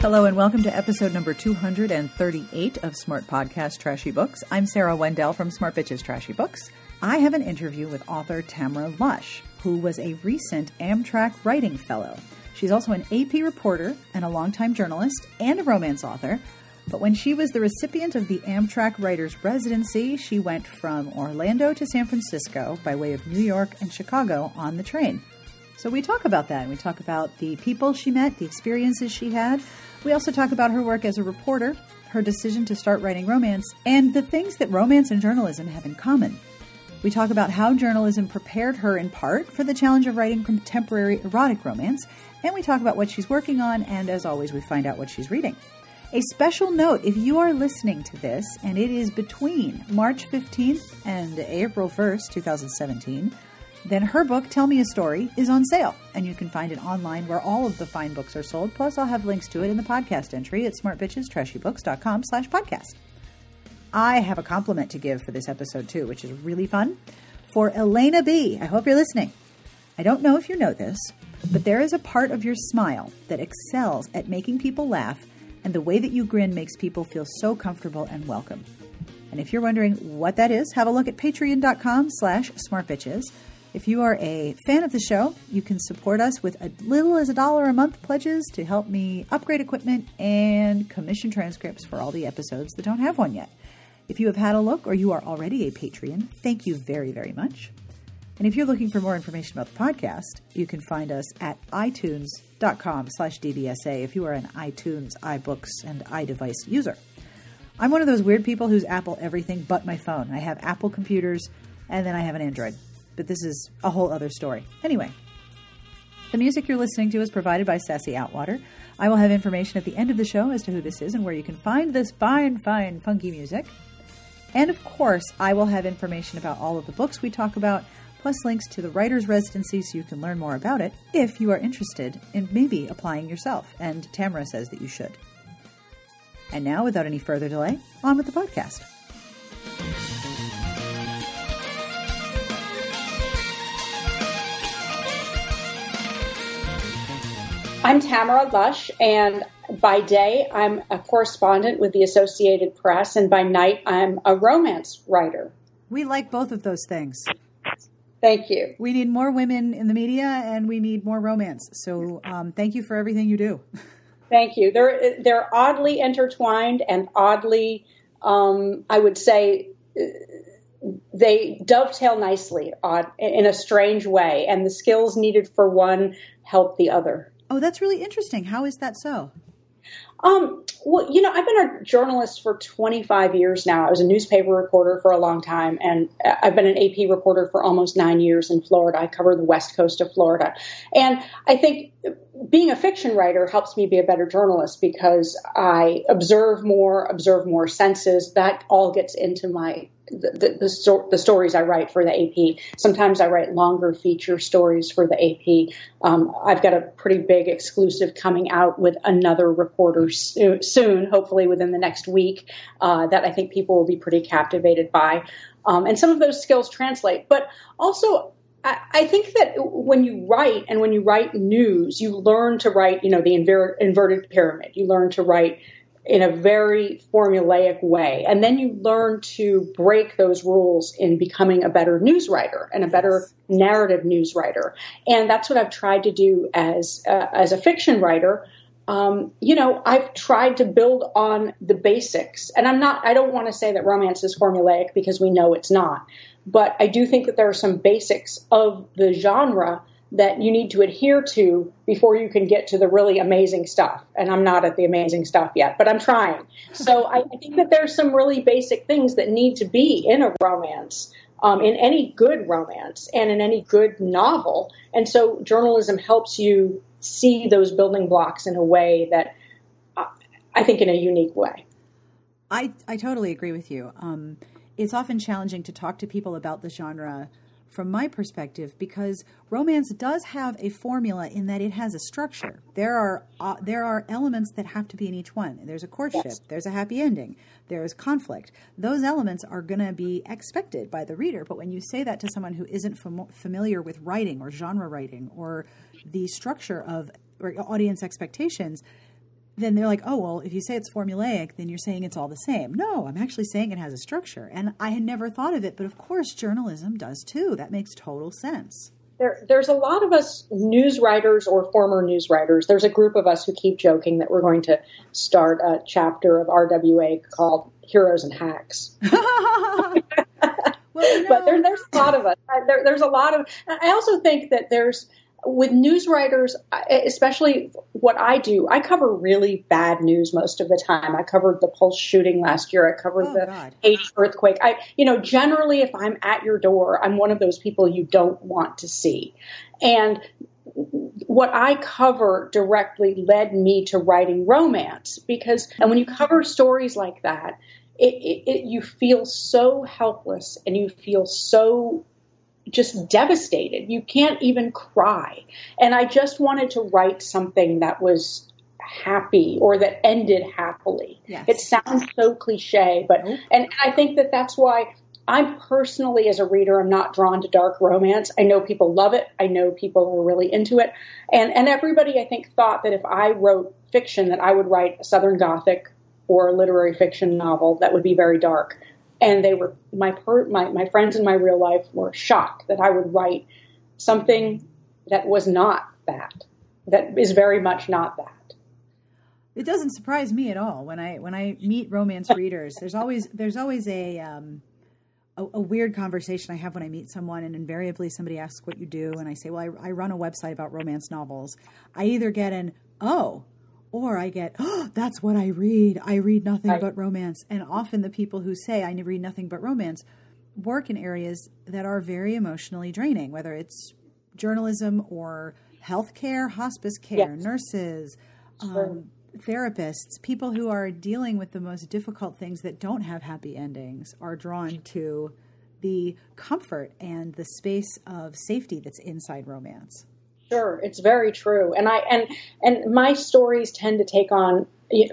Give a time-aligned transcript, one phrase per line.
[0.00, 4.44] Hello and welcome to episode number 238 of Smart Podcast Trashy Books.
[4.50, 6.70] I'm Sarah Wendell from Smart Bitches Trashy Books.
[7.02, 12.16] I have an interview with author Tamara Lush, who was a recent Amtrak Writing Fellow.
[12.54, 16.38] She's also an AP reporter and a longtime journalist and a romance author.
[16.88, 21.74] But when she was the recipient of the Amtrak Writers Residency, she went from Orlando
[21.74, 25.20] to San Francisco by way of New York and Chicago on the train.
[25.76, 26.68] So we talk about that.
[26.68, 29.62] We talk about the people she met, the experiences she had.
[30.04, 31.76] We also talk about her work as a reporter,
[32.08, 35.94] her decision to start writing romance, and the things that romance and journalism have in
[35.94, 36.40] common.
[37.02, 41.20] We talk about how journalism prepared her in part for the challenge of writing contemporary
[41.22, 42.06] erotic romance,
[42.42, 45.10] and we talk about what she's working on, and as always, we find out what
[45.10, 45.54] she's reading.
[46.12, 50.80] A special note if you are listening to this and it is between March 15th
[51.04, 53.32] and April 1st, 2017,
[53.88, 56.84] then her book, Tell Me a Story, is on sale, and you can find it
[56.84, 58.74] online where all of the fine books are sold.
[58.74, 62.94] Plus, I'll have links to it in the podcast entry at smartbitchestrashybooks.com slash podcast.
[63.92, 66.98] I have a compliment to give for this episode, too, which is really fun.
[67.52, 68.58] For Elena B.
[68.60, 69.32] I hope you're listening.
[69.98, 70.98] I don't know if you know this,
[71.50, 75.24] but there is a part of your smile that excels at making people laugh,
[75.64, 78.64] and the way that you grin makes people feel so comfortable and welcome.
[79.30, 83.22] And if you're wondering what that is, have a look at patreon.com slash smartbitches.
[83.76, 87.18] If you are a fan of the show, you can support us with as little
[87.18, 91.98] as a dollar a month pledges to help me upgrade equipment and commission transcripts for
[91.98, 93.50] all the episodes that don't have one yet.
[94.08, 97.12] If you have had a look or you are already a Patreon, thank you very,
[97.12, 97.70] very much.
[98.38, 101.58] And if you're looking for more information about the podcast, you can find us at
[101.66, 106.96] itunes.com slash dbsa if you are an iTunes, iBooks, and iDevice user.
[107.78, 110.30] I'm one of those weird people who's Apple everything but my phone.
[110.32, 111.50] I have Apple computers,
[111.90, 112.74] and then I have an Android
[113.16, 114.64] but this is a whole other story.
[114.84, 115.10] Anyway,
[116.32, 118.62] the music you're listening to is provided by Sassy Outwater.
[118.98, 121.14] I will have information at the end of the show as to who this is
[121.14, 123.66] and where you can find this fine, fine, funky music.
[124.54, 127.84] And of course, I will have information about all of the books we talk about,
[128.22, 131.50] plus links to the writer's residency so you can learn more about it if you
[131.50, 133.74] are interested in maybe applying yourself.
[133.78, 135.12] And Tamara says that you should.
[136.52, 138.82] And now, without any further delay, on with the podcast.
[147.86, 153.44] I'm Tamara Lush, and by day, I'm a correspondent with the Associated Press, and by
[153.44, 155.52] night, I'm a romance writer.
[155.88, 157.24] We like both of those things.
[158.20, 158.74] Thank you.
[158.80, 161.70] We need more women in the media, and we need more romance.
[161.74, 163.60] So, um, thank you for everything you do.
[164.30, 164.72] Thank you.
[164.72, 167.86] They're they're oddly intertwined and oddly,
[168.20, 169.68] um, I would say,
[171.14, 176.78] they dovetail nicely odd, in a strange way, and the skills needed for one help
[176.78, 177.30] the other.
[177.50, 178.44] Oh, that's really interesting.
[178.44, 179.30] How is that so?
[180.24, 183.86] Um, well, you know, I've been a journalist for 25 years now.
[183.86, 187.48] I was a newspaper reporter for a long time, and I've been an AP reporter
[187.52, 188.98] for almost nine years in Florida.
[188.98, 190.54] I cover the west coast of Florida.
[190.94, 191.92] And I think
[192.48, 197.46] being a fiction writer helps me be a better journalist because I observe more, observe
[197.46, 198.32] more senses.
[198.34, 202.58] That all gets into my the, the, the, the, stories I write for the AP.
[202.78, 205.74] Sometimes I write longer feature stories for the AP.
[206.02, 211.46] Um, I've got a pretty big exclusive coming out with another reporter so, soon, hopefully
[211.46, 212.48] within the next week,
[212.80, 215.24] uh, that I think people will be pretty captivated by.
[215.64, 217.28] Um, and some of those skills translate.
[217.28, 222.16] But also, I, I think that when you write and when you write news, you
[222.16, 224.72] learn to write, you know, the inver- inverted pyramid.
[224.74, 225.60] You learn to write
[226.06, 228.24] in a very formulaic way.
[228.26, 232.84] And then you learn to break those rules in becoming a better news writer and
[232.84, 234.74] a better narrative news writer.
[235.06, 238.46] And that's what I've tried to do as uh, as a fiction writer.
[238.88, 243.04] Um, you know, I've tried to build on the basics, and I'm not.
[243.04, 246.06] I don't want to say that romance is formulaic because we know it's not.
[246.46, 249.82] But I do think that there are some basics of the genre
[250.12, 254.04] that you need to adhere to before you can get to the really amazing stuff.
[254.14, 256.46] And I'm not at the amazing stuff yet, but I'm trying.
[256.72, 260.22] So I, I think that there's some really basic things that need to be in
[260.22, 261.12] a romance.
[261.42, 264.72] Um, in any good romance and in any good novel.
[264.94, 269.36] And so journalism helps you see those building blocks in a way that
[269.98, 270.06] uh,
[270.54, 271.66] I think in a unique way.
[272.50, 273.92] I, I totally agree with you.
[274.00, 274.38] Um,
[274.78, 277.28] it's often challenging to talk to people about the genre
[277.70, 282.62] from my perspective because romance does have a formula in that it has a structure.
[282.74, 285.60] There are uh, there are elements that have to be in each one.
[285.64, 286.40] There's a courtship, yes.
[286.48, 287.36] there's a happy ending,
[287.68, 288.52] there's conflict.
[288.78, 292.20] Those elements are going to be expected by the reader, but when you say that
[292.20, 295.66] to someone who isn't fam- familiar with writing or genre writing or
[296.04, 297.10] the structure of
[297.40, 298.82] or audience expectations,
[299.56, 302.28] then they're like, oh, well, if you say it's formulaic, then you're saying it's all
[302.28, 302.74] the same.
[302.74, 304.50] No, I'm actually saying it has a structure.
[304.52, 307.56] And I had never thought of it, but of course, journalism does too.
[307.56, 308.92] That makes total sense.
[309.18, 312.66] There, there's a lot of us news writers or former news writers.
[312.66, 314.78] There's a group of us who keep joking that we're going to
[315.12, 318.94] start a chapter of RWA called Heroes and Hacks.
[319.10, 320.02] well, you
[321.22, 321.28] know.
[321.28, 322.36] But there, there's a lot of us.
[322.66, 323.46] There, there's a lot of.
[323.66, 325.08] I also think that there's
[325.46, 326.56] with news writers,
[326.90, 331.14] especially what I do, I cover really bad news most of the time.
[331.14, 332.92] I covered the Pulse shooting last year.
[332.92, 333.74] I covered oh, the God.
[333.82, 334.58] Haiti earthquake.
[334.60, 338.04] I, you know, generally, if I'm at your door, I'm one of those people you
[338.04, 339.34] don't want to see.
[339.80, 340.20] And
[340.74, 346.96] what I cover directly led me to writing romance because, and when you cover stories
[346.96, 347.58] like that,
[347.98, 352.04] it, it, it, you feel so helpless and you feel so
[352.70, 353.90] just devastated.
[353.90, 355.44] You can't even cry.
[355.80, 361.20] And I just wanted to write something that was happy or that ended happily.
[361.26, 361.44] Yes.
[361.48, 364.94] It sounds so cliche, but and, and I think that that's why
[365.28, 368.30] I'm personally, as a reader, I'm not drawn to dark romance.
[368.38, 369.26] I know people love it.
[369.40, 370.92] I know people are really into it,
[371.32, 374.98] and and everybody I think thought that if I wrote fiction, that I would write
[375.00, 375.90] a Southern Gothic
[376.28, 378.78] or a literary fiction novel that would be very dark
[379.20, 382.80] and they were my per, my my friends in my real life were shocked that
[382.80, 383.46] I would write
[383.96, 384.66] something
[385.08, 386.44] that was not that
[386.86, 388.32] that is very much not that.
[389.54, 392.76] It doesn't surprise me at all when I when I meet romance readers.
[392.76, 394.62] There's always there's always a, um,
[395.36, 398.78] a, a weird conversation I have when I meet someone, and invariably somebody asks what
[398.78, 401.56] you do, and I say, well, I, I run a website about romance novels.
[401.94, 403.44] I either get an oh
[404.04, 406.00] or I get, oh, that's what I read.
[406.04, 406.80] I read nothing right.
[406.80, 407.44] but romance.
[407.50, 410.04] And often the people who say, I read nothing but romance,
[410.56, 413.92] work in areas that are very emotionally draining, whether it's
[414.36, 415.54] journalism or
[415.84, 417.42] healthcare, hospice care, yes.
[417.42, 418.16] nurses,
[418.60, 418.90] sure.
[418.90, 423.56] um, therapists, people who are dealing with the most difficult things that don't have happy
[423.56, 425.32] endings are drawn to
[425.82, 430.06] the comfort and the space of safety that's inside romance.
[430.48, 432.28] Sure, it's very true, and I and
[432.62, 434.66] and my stories tend to take on.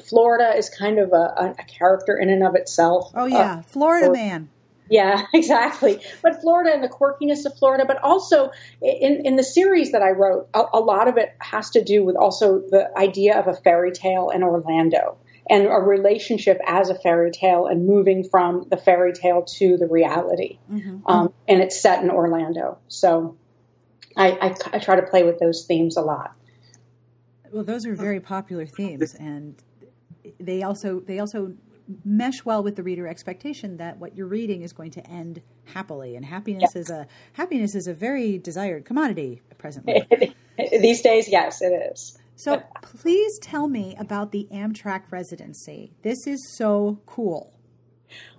[0.07, 3.11] Florida is kind of a, a character in and of itself.
[3.15, 4.49] Oh yeah, uh, Florida or, man.
[4.89, 5.99] Yeah, exactly.
[6.21, 8.51] But Florida and the quirkiness of Florida, but also
[8.81, 12.03] in, in the series that I wrote, a, a, lot of it has to do
[12.03, 15.17] with also the idea of a fairy tale in Orlando
[15.49, 19.87] and a relationship as a fairy tale and moving from the fairy tale to the
[19.87, 20.59] reality.
[20.71, 20.99] Mm-hmm.
[21.05, 22.77] Um, and it's set in Orlando.
[22.87, 23.37] So
[24.15, 26.35] I, I, I try to play with those themes a lot.
[27.51, 29.55] Well, those are very popular themes, and
[30.39, 31.53] they also they also
[32.05, 36.15] mesh well with the reader expectation that what you're reading is going to end happily
[36.15, 36.75] and happiness yes.
[36.75, 40.07] is a happiness is a very desired commodity presently.
[40.57, 42.17] These days yes it is.
[42.35, 45.91] So please tell me about the amtrak residency.
[46.01, 47.53] This is so cool.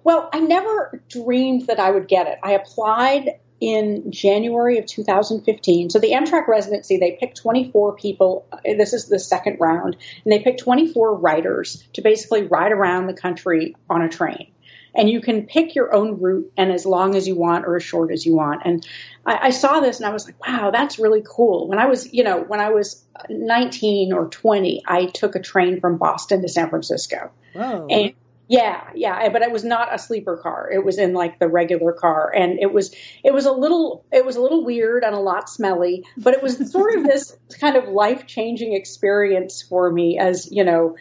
[0.03, 2.39] Well i never dreamed that i would get it.
[2.43, 5.89] I applied in January of 2015.
[5.89, 8.47] So the Amtrak residency, they picked 24 people.
[8.53, 13.07] Uh, this is the second round, and they picked 24 writers to basically ride around
[13.07, 14.49] the country on a train.
[14.95, 17.83] And you can pick your own route and as long as you want or as
[17.83, 18.63] short as you want.
[18.65, 18.87] And
[19.27, 21.67] I, I saw this and I was like, wow, that's really cool.
[21.67, 25.81] When I was, you know, when I was 19 or 20, I took a train
[25.81, 27.31] from Boston to San Francisco.
[27.55, 27.89] Whoa.
[27.91, 28.15] And
[28.47, 30.71] yeah, yeah, but it was not a sleeper car.
[30.71, 34.25] It was in like the regular car, and it was it was a little it
[34.25, 37.77] was a little weird and a lot smelly, but it was sort of this kind
[37.77, 40.97] of life changing experience for me as you know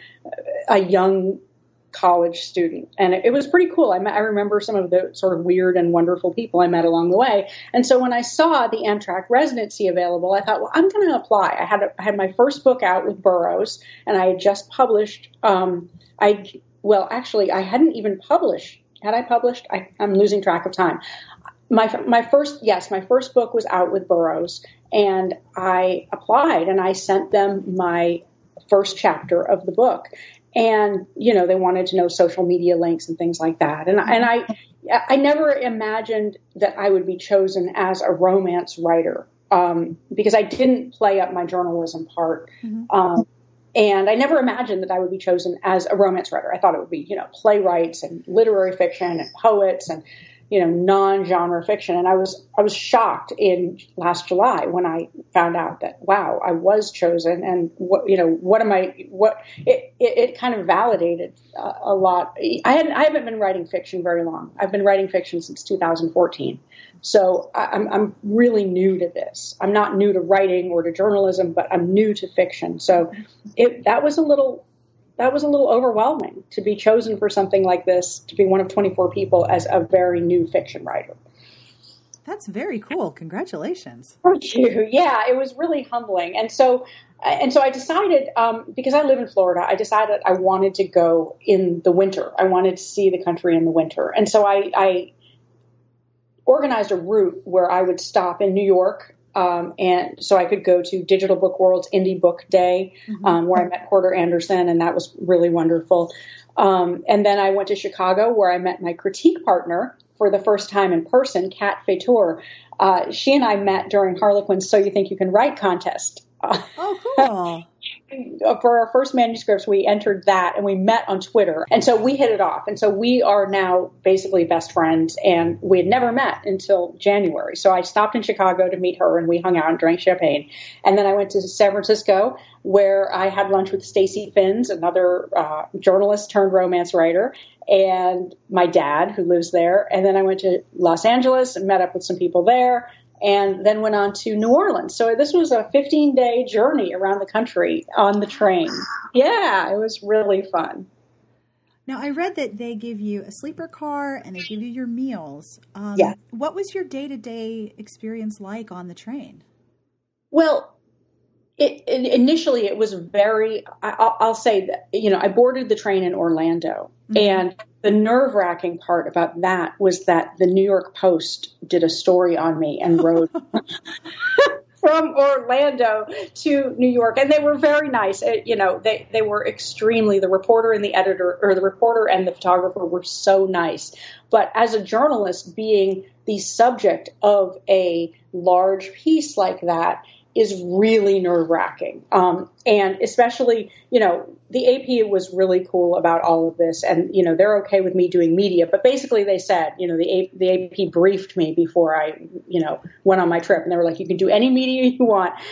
[0.68, 1.38] a young
[1.92, 3.92] college student, and it, it was pretty cool.
[3.92, 6.86] I, met, I remember some of the sort of weird and wonderful people I met
[6.86, 10.70] along the way, and so when I saw the Amtrak residency available, I thought, well,
[10.72, 11.58] I'm going to apply.
[11.60, 14.70] I had a, I had my first book out with Burroughs, and I had just
[14.70, 15.28] published.
[15.42, 18.78] Um, I well, actually, I hadn't even published.
[19.02, 19.66] Had I published?
[19.70, 21.00] I, am losing track of time.
[21.70, 26.78] My my first yes, my first book was out with Burroughs, and I applied and
[26.78, 28.22] I sent them my
[28.68, 30.08] first chapter of the book,
[30.54, 33.98] and you know they wanted to know social media links and things like that, and
[33.98, 34.44] and I
[35.08, 40.42] I never imagined that I would be chosen as a romance writer um, because I
[40.42, 42.50] didn't play up my journalism part.
[42.62, 42.94] Mm-hmm.
[42.94, 43.26] Um,
[43.74, 46.52] and I never imagined that I would be chosen as a romance writer.
[46.54, 50.02] I thought it would be, you know, playwrights and literary fiction and poets and,
[50.54, 51.96] you know, non-genre fiction.
[51.96, 56.40] And I was, I was shocked in last July when I found out that, wow,
[56.46, 57.42] I was chosen.
[57.42, 61.72] And what, you know, what am I, what, it, it, it kind of validated uh,
[61.82, 62.36] a lot.
[62.64, 64.52] I hadn't, I haven't been writing fiction very long.
[64.56, 66.60] I've been writing fiction since 2014.
[67.00, 69.56] So I'm, I'm really new to this.
[69.60, 72.78] I'm not new to writing or to journalism, but I'm new to fiction.
[72.78, 73.10] So
[73.56, 74.64] it, that was a little
[75.16, 78.60] that was a little overwhelming to be chosen for something like this, to be one
[78.60, 81.16] of 24 people as a very new fiction writer.
[82.24, 83.10] That's very cool.
[83.10, 84.16] Congratulations.
[84.22, 84.88] Thank you.
[84.90, 86.36] Yeah, it was really humbling.
[86.36, 86.86] And so,
[87.22, 90.84] and so I decided, um, because I live in Florida, I decided I wanted to
[90.84, 92.32] go in the winter.
[92.38, 94.08] I wanted to see the country in the winter.
[94.08, 95.12] And so I, I
[96.46, 99.14] organized a route where I would stop in New York.
[99.34, 103.24] Um, and so I could go to Digital Book World's Indie Book Day, mm-hmm.
[103.24, 106.12] um, where I met Porter Anderson, and that was really wonderful.
[106.56, 110.38] Um, and then I went to Chicago, where I met my critique partner, for the
[110.38, 112.40] first time in person, Kat Faitour.
[112.78, 116.24] Uh, she and I met during Harlequin's So You Think You Can Write contest.
[116.42, 117.66] oh, cool.
[118.60, 121.66] for our first manuscripts, we entered that and we met on Twitter.
[121.70, 122.64] And so we hit it off.
[122.66, 125.16] And so we are now basically best friends.
[125.22, 127.56] And we had never met until January.
[127.56, 130.50] So I stopped in Chicago to meet her and we hung out and drank champagne.
[130.84, 135.28] And then I went to San Francisco where I had lunch with Stacey Finz, another
[135.36, 137.34] uh, journalist turned romance writer,
[137.68, 139.86] and my dad who lives there.
[139.90, 142.90] And then I went to Los Angeles and met up with some people there
[143.24, 144.94] and then went on to New Orleans.
[144.94, 148.68] So this was a 15 day journey around the country on the train.
[149.14, 150.86] Yeah, it was really fun.
[151.86, 154.86] Now, I read that they give you a sleeper car and they give you your
[154.86, 155.60] meals.
[155.74, 156.14] Um, yeah.
[156.30, 159.42] What was your day to day experience like on the train?
[160.30, 160.74] Well,
[161.56, 165.76] it, it, initially it was very I, will say that you know i boarded the
[165.76, 167.16] train in orlando mm-hmm.
[167.16, 171.90] and the nerve wracking part about that was that the new york post did a
[171.90, 173.30] story on me and wrote
[174.80, 177.18] from orlando to new york.
[177.18, 178.22] And they were very nice.
[178.22, 182.08] It, you know they, they were extremely the reporter and the editor or the reporter
[182.08, 183.94] and the photographer were so nice.
[184.30, 191.20] But as a journalist being the subject of a large piece like that is really
[191.20, 192.02] nerve wracking.
[192.10, 197.14] Um, and especially, you know, the AP was really cool about all of this, and
[197.14, 198.66] you know they're okay with me doing media.
[198.66, 202.60] But basically, they said, you know, the AP, the AP briefed me before I, you
[202.60, 205.04] know, went on my trip, and they were like, you can do any media you
[205.04, 205.34] want.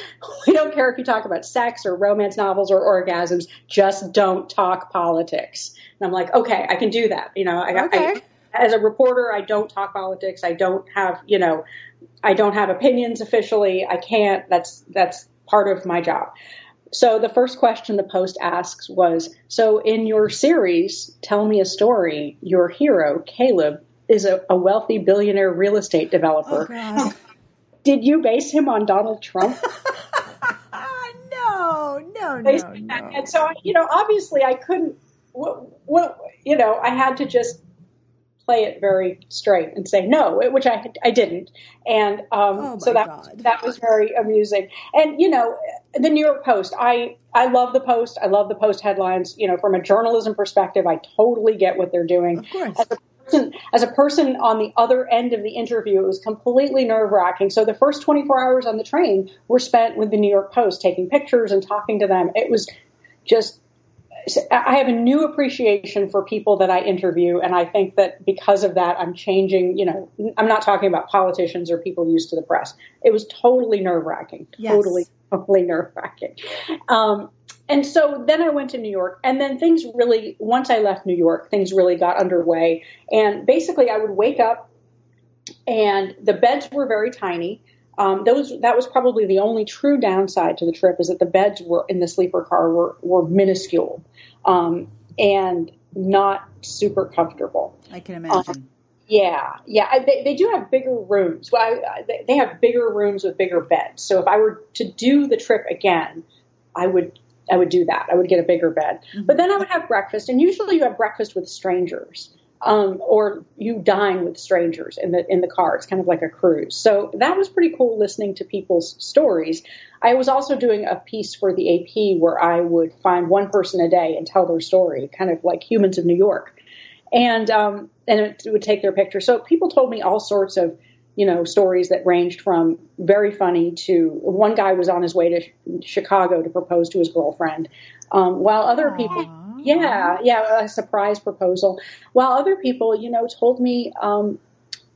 [0.47, 3.47] We don't care if you talk about sex or romance novels or orgasms.
[3.69, 5.75] Just don't talk politics.
[6.01, 7.31] And I'm like, okay, I can do that.
[7.37, 8.07] You know, I, okay.
[8.17, 8.23] I,
[8.53, 10.43] as a reporter, I don't talk politics.
[10.45, 11.65] I don't have, you know,
[12.23, 13.87] I don't have opinions officially.
[13.89, 14.49] I can't.
[14.49, 16.33] That's that's part of my job.
[16.93, 21.65] So the first question the post asks was, so in your series, tell me a
[21.65, 22.37] story.
[22.43, 26.69] Your hero, Caleb, is a, a wealthy billionaire real estate developer.
[26.71, 27.13] Oh,
[27.83, 29.57] Did you base him on Donald Trump?
[30.73, 33.11] no, no, no, no.
[33.15, 34.97] And so, you know, obviously I couldn't,
[35.33, 37.59] what, what, you know, I had to just
[38.45, 41.51] play it very straight and say no, which I I didn't,
[41.87, 43.33] and um, oh so that God.
[43.39, 44.69] that was very amusing.
[44.95, 45.57] And you know,
[45.95, 48.19] the New York Post, I I love the Post.
[48.23, 49.35] I love the Post headlines.
[49.39, 52.39] You know, from a journalism perspective, I totally get what they're doing.
[52.39, 52.79] Of course.
[52.79, 56.21] As a person, as a person on the other end of the interview, it was
[56.21, 57.51] completely nerve wracking.
[57.51, 60.83] So the first 24 hours on the train were spent with the New York Post,
[60.83, 62.31] taking pictures and talking to them.
[62.35, 62.69] It was
[63.25, 63.62] just
[64.51, 68.63] I have a new appreciation for people that I interview, and I think that because
[68.63, 69.79] of that, I'm changing.
[69.79, 72.75] You know, I'm not talking about politicians or people used to the press.
[73.03, 74.73] It was totally nerve wracking, yes.
[74.73, 76.37] totally, totally nerve wracking.
[76.89, 77.31] Um,
[77.69, 81.05] and so then I went to New York, and then things really, once I left
[81.05, 82.85] New York, things really got underway.
[83.11, 84.71] And basically, I would wake up,
[85.67, 87.63] and the beds were very tiny.
[87.99, 91.27] Um, those that was probably the only true downside to the trip is that the
[91.27, 94.03] beds were in the sleeper car were were minuscule
[94.45, 97.79] um, and not super comfortable.
[97.93, 98.45] I can imagine.
[98.49, 98.69] Um,
[99.07, 99.89] yeah, yeah.
[99.91, 101.53] I, they, they do have bigger rooms.
[101.53, 104.03] Well, I, I, they have bigger rooms with bigger beds.
[104.03, 106.25] So if I were to do the trip again,
[106.75, 107.19] I would
[107.51, 108.09] I would do that.
[108.11, 109.01] I would get a bigger bed.
[109.15, 109.27] Mm-hmm.
[109.27, 112.35] But then I would have breakfast, and usually you have breakfast with strangers
[112.65, 115.75] um, or you dine with strangers in the in the car.
[115.77, 116.77] It's kind of like a cruise.
[116.77, 119.63] So that was pretty cool listening to people's stories.
[120.01, 123.81] I was also doing a piece for the AP where I would find one person
[123.81, 126.61] a day and tell their story, kind of like Humans of New York,
[127.13, 129.21] and um, and it would take their picture.
[129.21, 130.79] So people told me all sorts of
[131.17, 135.31] you know stories that ranged from very funny to one guy was on his way
[135.31, 137.69] to Chicago to propose to his girlfriend,
[138.13, 138.97] um, while other Aww.
[138.97, 141.81] people yeah, yeah, a surprise proposal.
[142.13, 144.39] While other people, you know, told me um,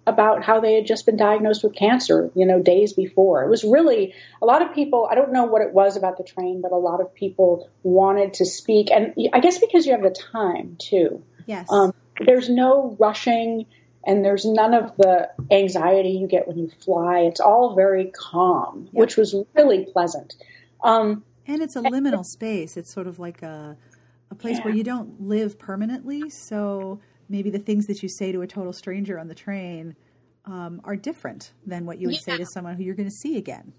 [0.06, 3.42] about how they had just been diagnosed with cancer, you know, days before.
[3.42, 5.08] It was really a lot of people.
[5.10, 8.34] I don't know what it was about the train, but a lot of people wanted
[8.34, 11.22] to speak, and I guess because you have the time too.
[11.46, 11.70] Yes.
[11.70, 11.92] Um,
[12.24, 13.66] there's no rushing,
[14.06, 17.20] and there's none of the anxiety you get when you fly.
[17.20, 20.34] It's all very calm, which was really pleasant.
[20.84, 22.76] Um, and it's a liminal space.
[22.76, 23.76] It's sort of like a
[24.30, 24.64] a place yeah.
[24.64, 26.30] where you don't live permanently.
[26.30, 29.96] So maybe the things that you say to a total stranger on the train
[30.44, 32.20] um, are different than what you would yeah.
[32.20, 33.72] say to someone who you're going to see again.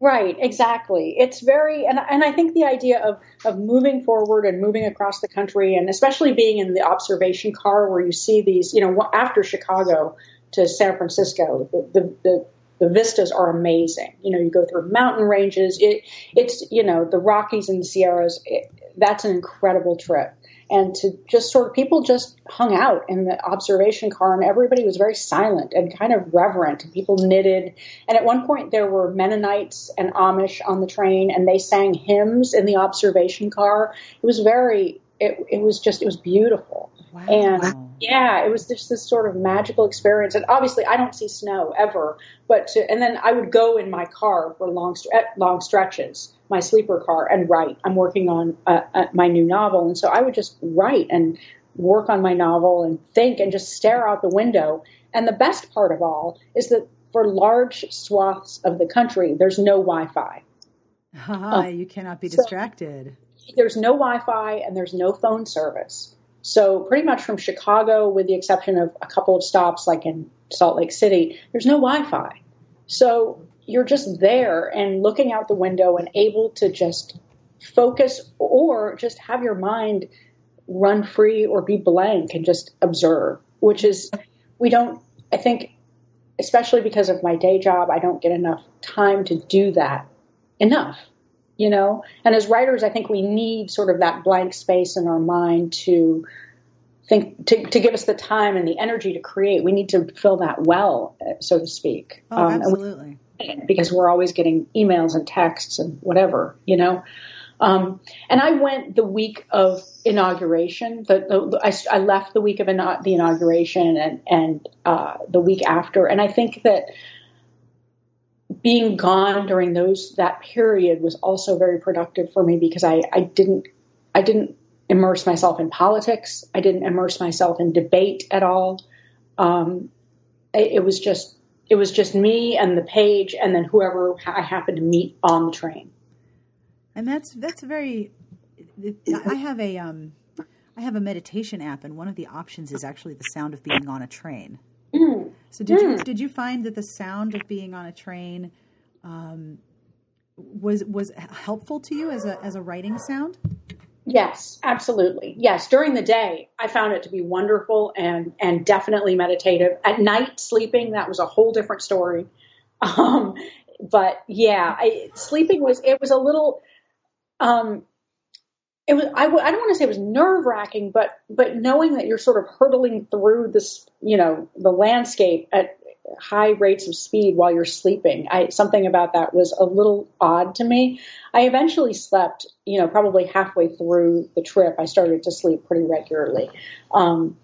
[0.00, 1.16] Right, exactly.
[1.18, 5.20] It's very, and, and I think the idea of, of moving forward and moving across
[5.20, 9.10] the country, and especially being in the observation car where you see these, you know,
[9.12, 10.16] after Chicago
[10.52, 12.46] to San Francisco, the, the, the
[12.78, 14.14] the vistas are amazing.
[14.22, 15.78] You know, you go through mountain ranges.
[15.80, 16.04] It,
[16.34, 18.40] it's you know the Rockies and the Sierras.
[18.44, 20.34] It, that's an incredible trip.
[20.70, 24.84] And to just sort of people just hung out in the observation car and everybody
[24.84, 27.74] was very silent and kind of reverent and people knitted.
[28.06, 31.94] And at one point there were mennonites and amish on the train and they sang
[31.94, 33.94] hymns in the observation car.
[34.22, 37.22] It was very it, it was just it was beautiful wow.
[37.28, 41.28] and yeah it was just this sort of magical experience and obviously i don't see
[41.28, 44.96] snow ever but to, and then i would go in my car for long
[45.36, 47.76] long stretches my sleeper car and write.
[47.84, 51.38] I'm working on uh, uh, my new novel, and so I would just write and
[51.76, 54.82] work on my novel and think and just stare out the window.
[55.14, 59.58] And the best part of all is that for large swaths of the country, there's
[59.58, 60.42] no Wi-Fi.
[61.26, 63.06] Uh, you cannot be distracted.
[63.06, 66.14] So there's no Wi-Fi and there's no phone service.
[66.42, 70.30] So pretty much from Chicago, with the exception of a couple of stops like in
[70.50, 72.40] Salt Lake City, there's no Wi-Fi.
[72.86, 77.18] So you're just there and looking out the window and able to just
[77.74, 80.06] focus or just have your mind
[80.66, 84.10] run free or be blank and just observe, which is,
[84.58, 85.02] we don't,
[85.32, 85.72] I think,
[86.38, 90.06] especially because of my day job, I don't get enough time to do that
[90.60, 90.98] enough,
[91.58, 92.04] you know?
[92.24, 95.74] And as writers, I think we need sort of that blank space in our mind
[95.84, 96.26] to
[97.06, 99.62] think, to, to give us the time and the energy to create.
[99.62, 102.24] We need to fill that well, so to speak.
[102.30, 103.18] Oh, um, absolutely
[103.66, 107.04] because we're always getting emails and texts and whatever, you know.
[107.60, 108.00] Um,
[108.30, 111.04] and I went the week of inauguration.
[111.06, 111.18] The,
[111.50, 115.66] the I, I, left the week of ina- the inauguration and and uh, the week
[115.66, 116.06] after.
[116.06, 116.84] And I think that
[118.62, 123.20] being gone during those that period was also very productive for me because I, I
[123.20, 123.68] didn't
[124.14, 124.56] I didn't
[124.88, 126.44] immerse myself in politics.
[126.54, 128.82] I didn't immerse myself in debate at all.
[129.36, 129.90] Um,
[130.52, 131.36] it, it was just
[131.68, 135.46] it was just me and the page and then whoever I happened to meet on
[135.46, 135.90] the train.
[136.94, 138.10] And that's that's very.
[139.26, 140.12] I have a um,
[140.76, 143.62] I have a meditation app, and one of the options is actually the sound of
[143.62, 144.58] being on a train.
[144.94, 145.27] Mm.
[145.50, 145.82] So did mm.
[145.82, 148.52] you did you find that the sound of being on a train
[149.04, 149.58] um,
[150.36, 153.38] was was helpful to you as a as a writing sound?
[154.04, 155.34] Yes, absolutely.
[155.36, 159.78] Yes, during the day, I found it to be wonderful and and definitely meditative.
[159.84, 162.26] At night, sleeping that was a whole different story.
[162.80, 163.34] Um,
[163.80, 166.62] but yeah, I, sleeping was it was a little.
[167.40, 167.82] Um,
[168.88, 171.94] it was I, I don't want to say it was nerve wracking, but but knowing
[171.94, 175.78] that you're sort of hurtling through this, you know, the landscape at
[176.18, 178.28] high rates of speed while you're sleeping.
[178.30, 181.00] I, something about that was a little odd to me.
[181.34, 184.76] I eventually slept, you know, probably halfway through the trip.
[184.78, 186.50] I started to sleep pretty regularly.
[186.90, 187.36] Um,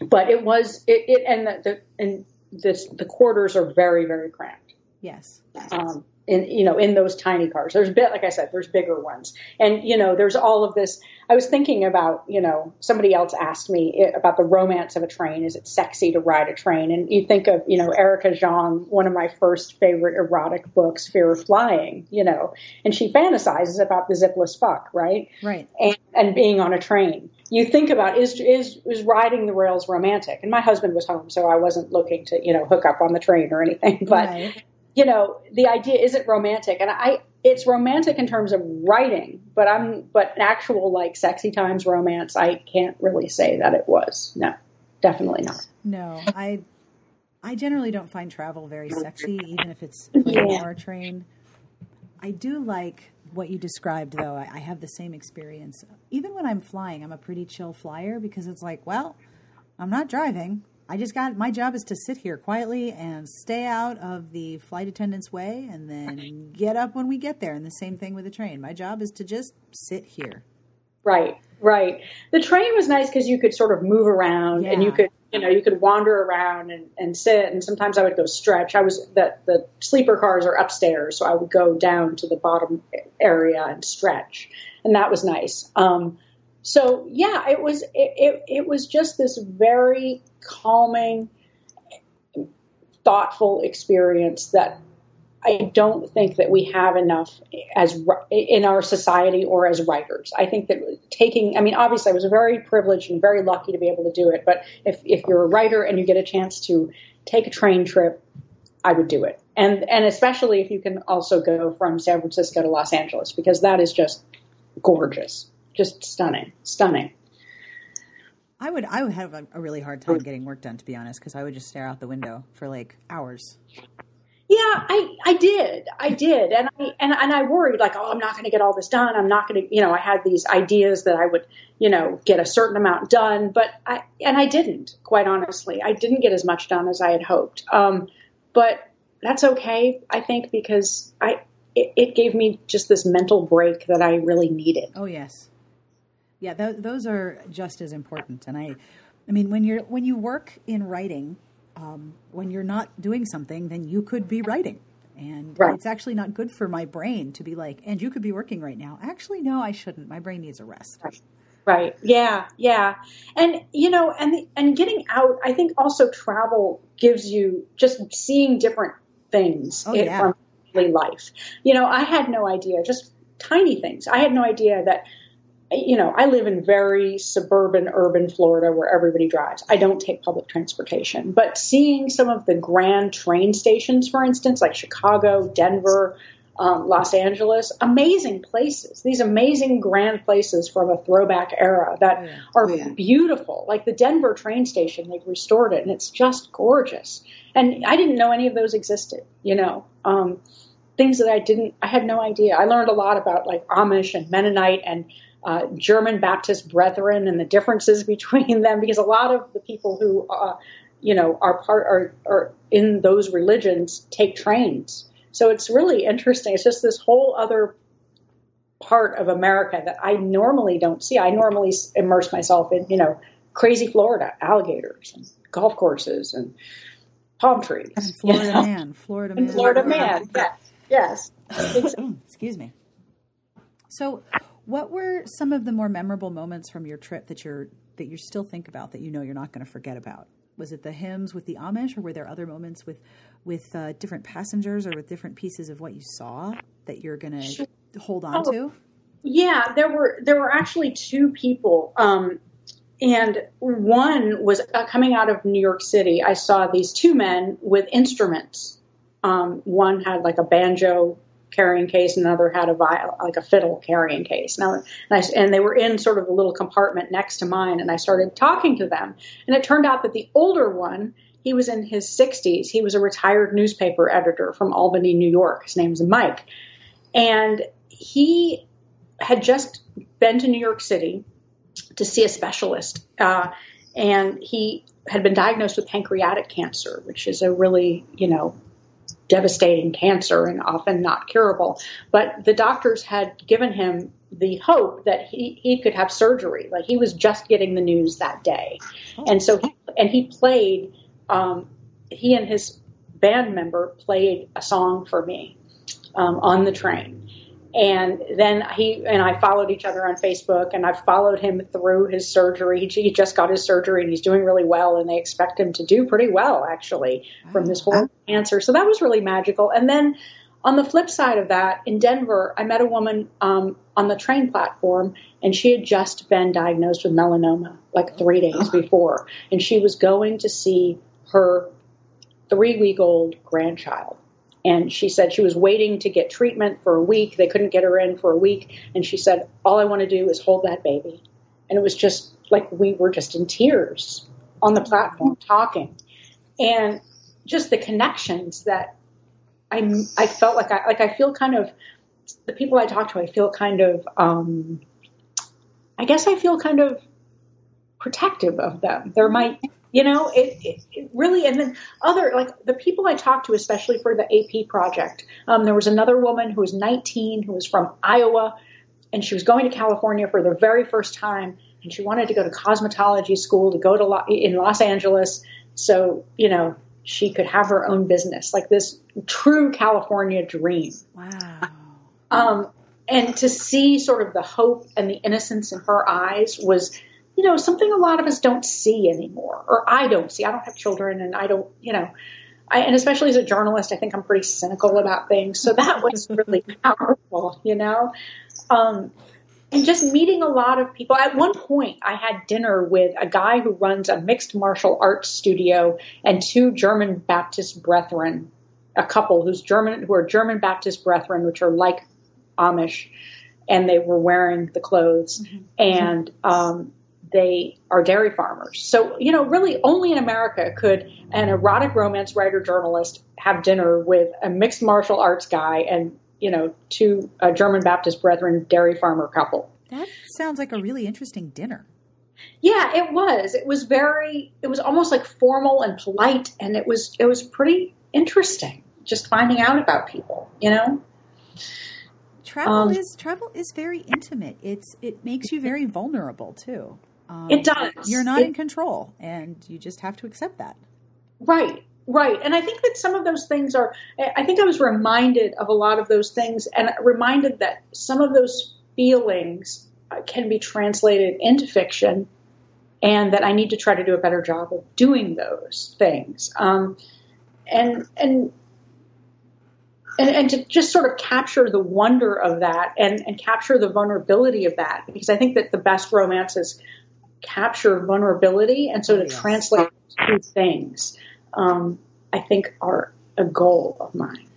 [0.00, 4.30] but it was, it, it and the, the, and this, the quarters are very, very
[4.30, 4.74] cramped.
[5.00, 5.40] Yes.
[5.72, 7.72] Um, in you know in those tiny cars.
[7.72, 9.34] There's a bit like i said there's bigger ones.
[9.60, 11.00] And you know there's all of this.
[11.28, 15.06] I was thinking about you know somebody else asked me about the romance of a
[15.06, 15.44] train.
[15.44, 16.90] Is it sexy to ride a train?
[16.90, 21.08] And you think of you know erica jong one of my first favorite erotic books
[21.08, 22.54] fear of flying you know.
[22.84, 25.28] And she fantasizes about the zipless fuck right?
[25.42, 25.68] Right.
[25.80, 27.30] And, and being on a train.
[27.50, 30.40] You think about is is is riding the rails romantic?
[30.42, 33.12] And my husband was home so i wasn't looking to you know hook up on
[33.12, 34.64] the train or anything but right
[34.96, 36.80] you know, the idea isn't romantic.
[36.80, 41.84] And I, it's romantic in terms of writing, but I'm, but actual like sexy times
[41.86, 44.32] romance, I can't really say that it was.
[44.34, 44.54] No,
[45.02, 45.64] definitely not.
[45.84, 46.60] No, I,
[47.42, 50.64] I generally don't find travel very sexy, even if it's plane yeah.
[50.64, 51.26] or train.
[52.20, 53.02] I do like
[53.34, 54.34] what you described, though.
[54.34, 55.84] I, I have the same experience.
[56.10, 59.14] Even when I'm flying, I'm a pretty chill flyer because it's like, well,
[59.78, 60.62] I'm not driving.
[60.88, 64.58] I just got my job is to sit here quietly and stay out of the
[64.58, 67.54] flight attendant's way and then get up when we get there.
[67.54, 68.60] And the same thing with the train.
[68.60, 70.44] My job is to just sit here.
[71.02, 72.00] Right, right.
[72.32, 74.72] The train was nice because you could sort of move around yeah.
[74.72, 77.52] and you could, you know, you could wander around and, and sit.
[77.52, 78.74] And sometimes I would go stretch.
[78.74, 82.36] I was that the sleeper cars are upstairs, so I would go down to the
[82.36, 82.82] bottom
[83.20, 84.50] area and stretch,
[84.84, 85.70] and that was nice.
[85.76, 86.18] Um,
[86.66, 91.30] so yeah, it was it, it, it was just this very calming,
[93.04, 94.80] thoughtful experience that
[95.44, 97.40] I don't think that we have enough
[97.76, 100.32] as in our society or as writers.
[100.36, 103.78] I think that taking, I mean, obviously I was very privileged and very lucky to
[103.78, 106.24] be able to do it, but if, if you're a writer and you get a
[106.24, 106.90] chance to
[107.24, 108.20] take a train trip,
[108.84, 109.40] I would do it.
[109.56, 113.60] And, and especially if you can also go from San Francisco to Los Angeles, because
[113.60, 114.20] that is just
[114.82, 117.12] gorgeous, just stunning, stunning.
[118.58, 120.96] I would I would have a, a really hard time getting work done to be
[120.96, 123.58] honest because I would just stare out the window for like hours.
[124.48, 125.88] Yeah, I, I did.
[125.98, 126.52] I did.
[126.52, 128.86] And I, and, and I worried like, oh, I'm not going to get all this
[128.86, 129.16] done.
[129.16, 131.46] I'm not going to, you know, I had these ideas that I would,
[131.80, 135.82] you know, get a certain amount done, but I, and I didn't, quite honestly.
[135.82, 137.64] I didn't get as much done as I had hoped.
[137.72, 138.06] Um,
[138.52, 138.88] but
[139.20, 141.40] that's okay, I think, because I,
[141.74, 144.90] it, it gave me just this mental break that I really needed.
[144.94, 145.48] Oh, yes.
[146.40, 148.46] Yeah, th- those are just as important.
[148.46, 148.74] And I,
[149.28, 151.36] I mean, when you're, when you work in writing,
[151.76, 154.80] um, when you're not doing something, then you could be writing.
[155.16, 155.74] And right.
[155.74, 158.60] it's actually not good for my brain to be like, and you could be working
[158.60, 158.98] right now.
[159.02, 160.08] Actually, no, I shouldn't.
[160.08, 161.00] My brain needs a rest.
[161.02, 161.20] Right.
[161.64, 161.96] Right.
[162.02, 162.46] Yeah.
[162.56, 162.94] Yeah.
[163.34, 168.14] And you know, and the, and getting out, I think also travel gives you just
[168.14, 168.94] seeing different
[169.32, 170.20] things oh, yeah.
[170.20, 170.34] from
[170.72, 171.32] daily life.
[171.64, 174.06] You know, I had no idea, just tiny things.
[174.06, 175.06] I had no idea that
[175.70, 179.64] you know, I live in very suburban, urban Florida where everybody drives.
[179.68, 184.60] I don't take public transportation, but seeing some of the grand train stations, for instance,
[184.60, 186.16] like Chicago, Denver,
[186.58, 189.02] um, Los Angeles, amazing places.
[189.02, 192.38] These amazing grand places from a throwback era that yeah.
[192.54, 192.88] are yeah.
[192.90, 193.64] beautiful.
[193.68, 197.22] Like the Denver train station, they've restored it, and it's just gorgeous.
[197.54, 199.24] And I didn't know any of those existed.
[199.42, 200.40] You know, um,
[200.96, 202.56] things that I didn't, I had no idea.
[202.56, 205.06] I learned a lot about like Amish and Mennonite and
[205.46, 209.96] uh, German Baptist Brethren and the differences between them, because a lot of the people
[209.98, 210.56] who, uh,
[211.00, 215.08] you know, are part are, are in those religions take trains.
[215.30, 216.54] So it's really interesting.
[216.54, 217.76] It's just this whole other
[218.80, 221.18] part of America that I normally don't see.
[221.18, 223.20] I normally immerse myself in, you know,
[223.54, 226.54] crazy Florida, alligators and golf courses and
[227.38, 227.92] palm trees.
[227.96, 228.62] And Florida you know?
[228.62, 229.44] man, Florida man.
[229.44, 230.30] And Florida man,
[230.90, 231.30] yes.
[231.50, 231.94] yes.
[232.26, 232.72] Excuse me.
[233.88, 234.22] So,
[234.66, 238.18] what were some of the more memorable moments from your trip that you're that you
[238.18, 240.28] still think about that you know you're not going to forget about?
[240.58, 243.00] Was it the hymns with the Amish, or were there other moments with
[243.44, 246.52] with uh, different passengers or with different pieces of what you saw
[246.86, 247.66] that you're going to
[247.98, 248.72] hold on oh, to?
[249.22, 252.40] Yeah, there were there were actually two people, um,
[253.00, 256.22] and one was uh, coming out of New York City.
[256.22, 258.78] I saw these two men with instruments.
[259.22, 261.18] Um, one had like a banjo
[261.56, 264.58] carrying case, and another had a viol, like a fiddle carrying case.
[264.58, 267.80] Now, and, I, and they were in sort of a little compartment next to mine,
[267.80, 269.16] and I started talking to them.
[269.46, 272.68] And it turned out that the older one, he was in his 60s.
[272.68, 275.64] He was a retired newspaper editor from Albany, New York.
[275.64, 276.44] His name's Mike,
[277.14, 278.66] and he
[279.18, 279.82] had just
[280.20, 281.24] been to New York City
[281.96, 283.50] to see a specialist, uh,
[283.94, 288.54] and he had been diagnosed with pancreatic cancer, which is a really, you know,
[289.28, 291.80] devastating cancer and often not curable.
[292.10, 296.68] But the doctors had given him the hope that he, he could have surgery.
[296.70, 298.78] Like he was just getting the news that day.
[299.26, 300.94] And so, he, and he played,
[301.28, 301.68] um,
[302.10, 302.78] he and his
[303.14, 305.56] band member played a song for me
[306.14, 307.25] um, on the train.
[307.76, 312.06] And then he and I followed each other on Facebook, and I've followed him through
[312.06, 312.88] his surgery.
[312.88, 314.96] He, just got his surgery, and he's doing really well.
[314.96, 318.62] And they expect him to do pretty well, actually, from this horrible cancer.
[318.62, 319.70] So that was really magical.
[319.70, 320.16] And then
[320.64, 324.16] on the flip side of that, in Denver, I met a woman um, on the
[324.16, 329.60] train platform, and she had just been diagnosed with melanoma like three days before, and
[329.60, 330.98] she was going to see
[331.30, 331.68] her
[332.48, 334.16] three-week-old grandchild
[334.66, 337.36] and she said she was waiting to get treatment for a week.
[337.36, 338.80] They couldn't get her in for a week.
[338.96, 341.22] And she said, All I want to do is hold that baby.
[341.70, 344.26] And it was just like we were just in tears
[344.60, 345.94] on the platform talking.
[346.58, 347.00] And
[347.44, 348.96] just the connections that
[349.70, 351.70] I, I felt like I, like I feel kind of,
[352.46, 354.80] the people I talk to, I feel kind of, um,
[355.96, 357.00] I guess I feel kind of
[358.00, 359.12] protective of them.
[359.14, 359.60] They're my
[359.96, 363.54] you know, it, it, it, really, and then other, like the people I talked to,
[363.54, 367.64] especially for the AP project, um, there was another woman who was 19 who was
[367.64, 368.58] from Iowa
[369.10, 372.34] and she was going to California for the very first time and she wanted to
[372.34, 375.42] go to cosmetology school to go to Lo- in Los Angeles.
[375.76, 380.92] So, you know, she could have her own business, like this true California dream.
[381.14, 381.70] Wow.
[382.30, 382.70] Um,
[383.08, 387.00] and to see sort of the hope and the innocence in her eyes was
[387.36, 390.44] you know, something a lot of us don't see anymore, or I don't see.
[390.44, 392.10] I don't have children, and I don't, you know,
[392.68, 395.60] I, and especially as a journalist, I think I'm pretty cynical about things.
[395.60, 398.12] So that was really powerful, you know.
[398.70, 399.12] Um,
[399.72, 401.16] and just meeting a lot of people.
[401.16, 405.28] At one point, I had dinner with a guy who runs a mixed martial arts
[405.28, 408.50] studio and two German Baptist brethren,
[408.96, 412.06] a couple who's German, who are German Baptist brethren, which are like
[412.56, 413.08] Amish,
[413.68, 415.64] and they were wearing the clothes, mm-hmm.
[415.78, 416.92] and um,
[417.32, 418.82] they are dairy farmers.
[418.82, 423.98] So, you know, really only in America could an erotic romance writer journalist have dinner
[423.98, 428.94] with a mixed martial arts guy and, you know, two uh, German Baptist brethren dairy
[428.94, 429.70] farmer couple.
[429.90, 431.86] That sounds like a really interesting dinner.
[432.60, 433.54] Yeah, it was.
[433.54, 437.42] It was very it was almost like formal and polite and it was it was
[437.42, 441.00] pretty interesting just finding out about people, you know?
[442.44, 444.56] Travel um, is travel is very intimate.
[444.62, 446.98] It's it makes you very vulnerable too.
[447.28, 448.08] Um, it does.
[448.08, 450.76] You're not it, in control, and you just have to accept that.
[451.40, 452.38] Right, right.
[452.42, 453.94] And I think that some of those things are.
[454.18, 458.20] I think I was reminded of a lot of those things, and reminded that some
[458.20, 462.28] of those feelings uh, can be translated into fiction,
[463.02, 466.52] and that I need to try to do a better job of doing those things.
[466.56, 466.96] Um,
[467.66, 468.52] and and
[470.18, 473.88] and, and, to just sort of capture the wonder of that and, and capture the
[473.88, 476.80] vulnerability of that because I think that the best romances
[477.42, 479.40] capture vulnerability and so to yes.
[479.40, 479.88] translate
[480.26, 481.16] two things
[481.54, 481.98] um,
[482.32, 484.48] i think are a goal of mine.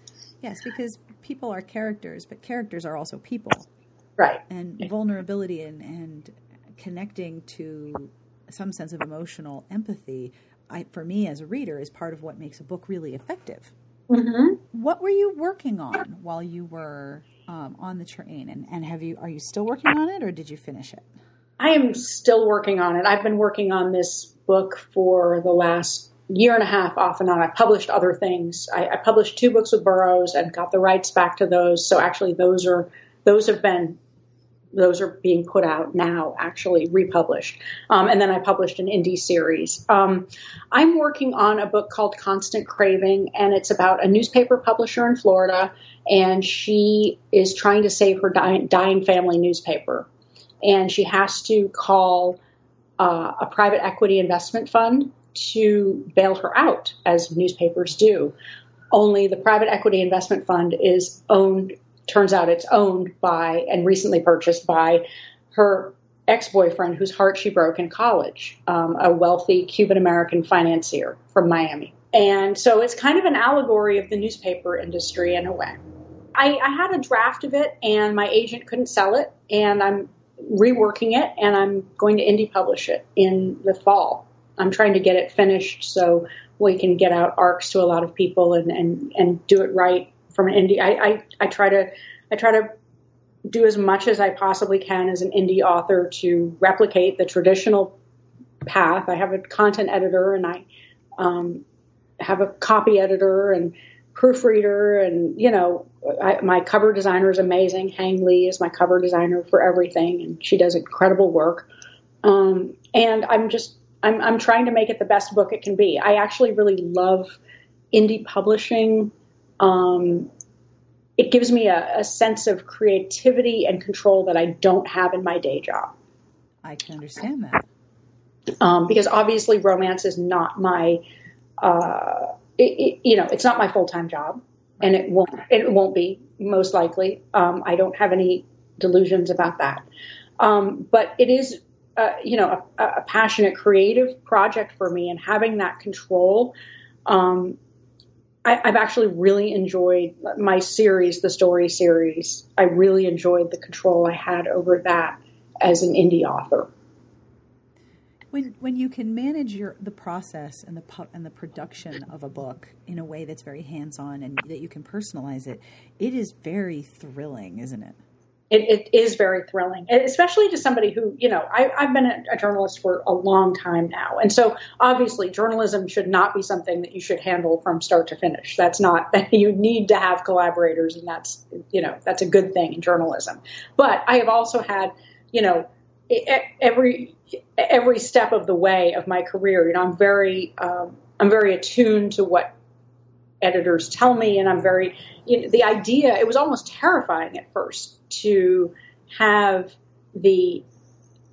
[0.42, 3.52] Yes because people are characters but characters are also people.
[4.18, 4.42] Right.
[4.50, 6.32] And vulnerability and, and
[6.78, 7.94] connecting to
[8.50, 10.34] some sense of emotional empathy
[10.70, 13.72] I, for me as a reader is part of what makes a book really effective.
[14.10, 14.56] Mm-hmm.
[14.72, 18.50] what were you working on while you were um, on the train?
[18.50, 21.04] And, and have you are you still working on it or did you finish it
[21.60, 23.06] I am still working on it.
[23.06, 27.30] I've been working on this book for the last year and a half off and
[27.30, 27.42] on.
[27.42, 28.70] I published other things.
[28.74, 31.86] I, I, published two books with Burroughs and got the rights back to those.
[31.86, 32.90] So actually those are
[33.26, 33.98] those have been
[34.72, 37.60] those are being put out now, actually republished.
[37.90, 39.84] Um, and then I published an indie series.
[39.90, 40.28] Um,
[40.72, 45.16] I'm working on a book called Constant Craving, and it's about a newspaper publisher in
[45.16, 45.72] Florida,
[46.08, 50.06] and she is trying to save her dying, dying family newspaper
[50.64, 52.40] and she has to call
[52.98, 58.34] uh, a private equity investment fund to bail her out, as newspapers do.
[58.92, 61.74] Only the private equity investment fund is owned,
[62.08, 65.06] turns out it's owned by and recently purchased by
[65.52, 65.94] her
[66.28, 71.50] ex boyfriend whose heart she broke in college, um, a wealthy Cuban American financier from
[71.50, 71.94] Miami.
[72.14, 75.76] And so it's kind of an allegory of the newspaper industry in a way.
[76.34, 80.10] I, I had a draft of it, and my agent couldn't sell it, and I'm
[80.52, 84.28] reworking it and I'm going to indie publish it in the fall.
[84.58, 88.04] I'm trying to get it finished so we can get out arcs to a lot
[88.04, 90.80] of people and, and, and do it right from an indie.
[90.80, 91.92] I, I, I try to,
[92.32, 92.70] I try to
[93.50, 97.98] do as much as I possibly can as an indie author to replicate the traditional
[98.66, 99.08] path.
[99.08, 100.66] I have a content editor and I,
[101.18, 101.66] um,
[102.20, 103.74] have a copy editor and
[104.20, 105.86] proofreader and you know
[106.22, 107.88] I, my cover designer is amazing.
[107.88, 111.70] Hang Le is my cover designer for everything and she does incredible work.
[112.22, 115.78] Um, and i'm just I'm, I'm trying to make it the best book it can
[115.78, 116.00] be.
[116.00, 117.30] I actually really love
[117.94, 119.12] indie publishing.
[119.60, 120.30] Um,
[121.18, 125.24] it gives me a, a sense of creativity and control that i don't have in
[125.24, 125.96] my day job.
[126.62, 127.66] I can understand that.
[128.60, 131.00] Um, because obviously romance is not my
[131.58, 134.42] uh, it, you know, it's not my full time job,
[134.82, 137.22] and it won't it won't be most likely.
[137.34, 138.46] Um, I don't have any
[138.78, 139.84] delusions about that,
[140.40, 141.62] um, but it is.
[141.98, 146.56] Uh, you know, a, a, passionate creative project for me, and having that control,
[147.06, 147.58] um,
[148.46, 152.46] I, have actually really enjoyed my series, the story series.
[152.58, 155.20] I really enjoyed the control I had over that
[155.60, 156.70] as an indie author
[158.32, 162.30] when when you can manage your the process and the and the production of a
[162.30, 165.60] book in a way that's very hands on and that you can personalize it,
[166.00, 167.96] it is very thrilling, isn't it?
[168.50, 172.24] It, it is very thrilling, especially to somebody who, you know, I, have been a,
[172.32, 174.18] a, journalist for a long time now.
[174.18, 178.16] And so obviously journalism should not be something that you should handle from start to
[178.16, 178.58] finish.
[178.58, 182.74] That's not, you need to have collaborators and that's, you know, that's a good thing
[182.74, 183.40] in journalism.
[183.78, 184.94] But I have also had,
[185.32, 185.68] you know,
[186.10, 187.16] every
[187.58, 189.68] every step of the way of my career.
[189.68, 192.54] You know, I'm very um, I'm very attuned to what
[193.42, 196.16] editors tell me, and I'm very you know, the idea.
[196.16, 198.74] It was almost terrifying at first to
[199.18, 199.74] have
[200.16, 200.64] the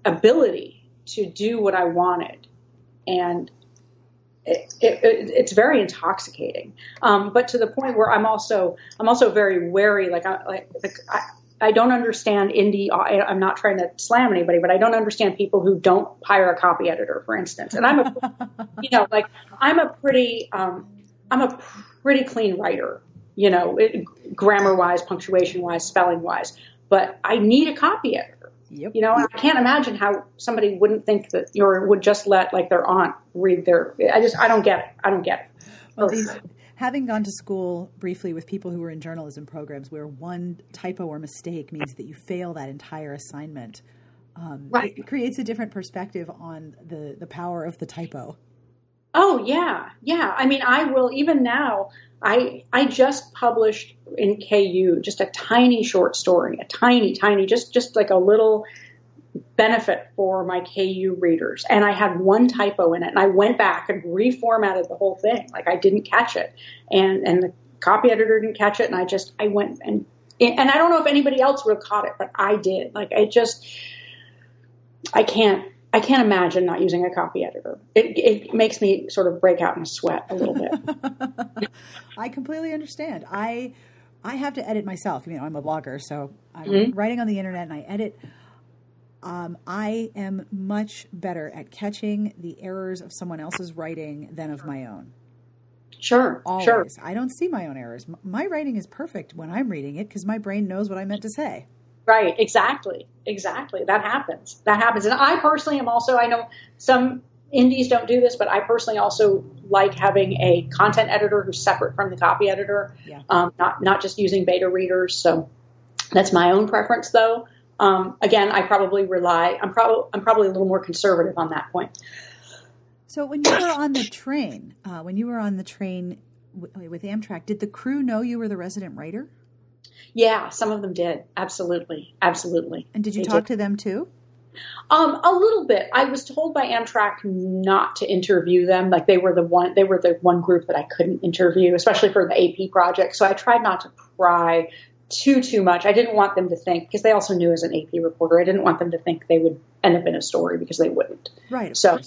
[0.04, 2.46] ability to do what I wanted,
[3.06, 3.50] and
[4.44, 6.74] it, it, it's very intoxicating.
[7.02, 10.10] Um, but to the point where I'm also I'm also very wary.
[10.10, 11.20] Like I like, like I,
[11.61, 12.88] I don't understand indie.
[12.92, 16.51] I, am not trying to slam anybody, but I don't understand people who don't hire
[16.51, 17.75] a copy editor, for instance.
[17.75, 18.51] And I'm a,
[18.83, 19.27] you know, like
[19.59, 20.87] I'm a pretty, um,
[21.31, 21.59] I'm a
[22.03, 23.01] pretty clean writer,
[23.35, 23.79] you know,
[24.35, 26.57] grammar wise, punctuation wise, spelling wise.
[26.88, 28.53] But I need a copy editor.
[28.71, 28.92] Yep.
[28.95, 32.69] You know, I can't imagine how somebody wouldn't think that or would just let like
[32.69, 33.95] their aunt read their.
[34.12, 34.85] I just I don't get it.
[35.05, 35.64] I don't get it.
[35.97, 36.29] Well, these,
[36.76, 41.04] having gone to school briefly with people who were in journalism programs, where one typo
[41.06, 43.82] or mistake means that you fail that entire assignment,
[44.36, 44.96] um, right.
[44.96, 48.36] it creates a different perspective on the the power of the typo.
[49.14, 50.34] Oh yeah, yeah.
[50.36, 51.90] I mean, I will even now.
[52.22, 57.72] I I just published in KU just a tiny short story, a tiny, tiny, just
[57.72, 58.64] just like a little
[59.57, 61.64] benefit for my KU readers.
[61.68, 65.16] And I had one typo in it, and I went back and reformatted the whole
[65.16, 65.49] thing.
[65.53, 66.55] Like I didn't catch it,
[66.90, 70.05] and and the copy editor didn't catch it, and I just I went and
[70.40, 72.94] and I don't know if anybody else would have caught it, but I did.
[72.94, 73.66] Like I just
[75.14, 77.79] I can't I can't imagine not using a copy editor.
[77.94, 81.70] It, it makes me sort of break out in a sweat a little bit.
[82.18, 83.25] I completely understand.
[83.31, 83.75] I
[84.22, 85.27] I have to edit myself.
[85.27, 86.99] You know, I'm a blogger, so I'm mm-hmm.
[86.99, 88.18] writing on the internet and I edit.
[89.26, 94.64] Um, I am much better at catching the errors of someone else's writing than of
[94.64, 95.12] my own.
[95.98, 96.64] Sure, Always.
[96.64, 96.86] sure.
[97.02, 98.06] I don't see my own errors.
[98.22, 101.22] My writing is perfect when I'm reading it because my brain knows what I meant
[101.22, 101.66] to say.
[102.06, 103.82] Right, exactly, exactly.
[103.84, 104.60] That happens.
[104.64, 105.06] That happens.
[105.06, 109.00] And I personally am also, I know some indies don't do this, but I personally
[109.00, 113.22] also like having a content editor who's separate from the copy editor, yeah.
[113.28, 115.16] um, not, not just using beta readers.
[115.16, 115.50] So
[116.12, 117.48] that's my own preference though.
[117.78, 121.70] Um, again, I probably rely, I'm probably, I'm probably a little more conservative on that
[121.72, 121.98] point.
[123.06, 126.18] So when you were on the train, uh, when you were on the train
[126.58, 129.28] w- with Amtrak, did the crew know you were the resident writer?
[130.14, 131.24] Yeah, some of them did.
[131.36, 132.14] Absolutely.
[132.20, 132.86] Absolutely.
[132.94, 133.54] And did you they talk did.
[133.54, 134.08] to them too?
[134.90, 135.88] Um, a little bit.
[135.92, 138.88] I was told by Amtrak not to interview them.
[138.88, 142.12] Like they were the one, they were the one group that I couldn't interview, especially
[142.12, 143.16] for the AP project.
[143.16, 144.68] So I tried not to pry
[145.09, 145.87] too too much.
[145.87, 148.45] I didn't want them to think because they also knew as an AP reporter, I
[148.45, 151.31] didn't want them to think they would end up in a story because they wouldn't.
[151.51, 151.77] Right.
[151.77, 152.01] So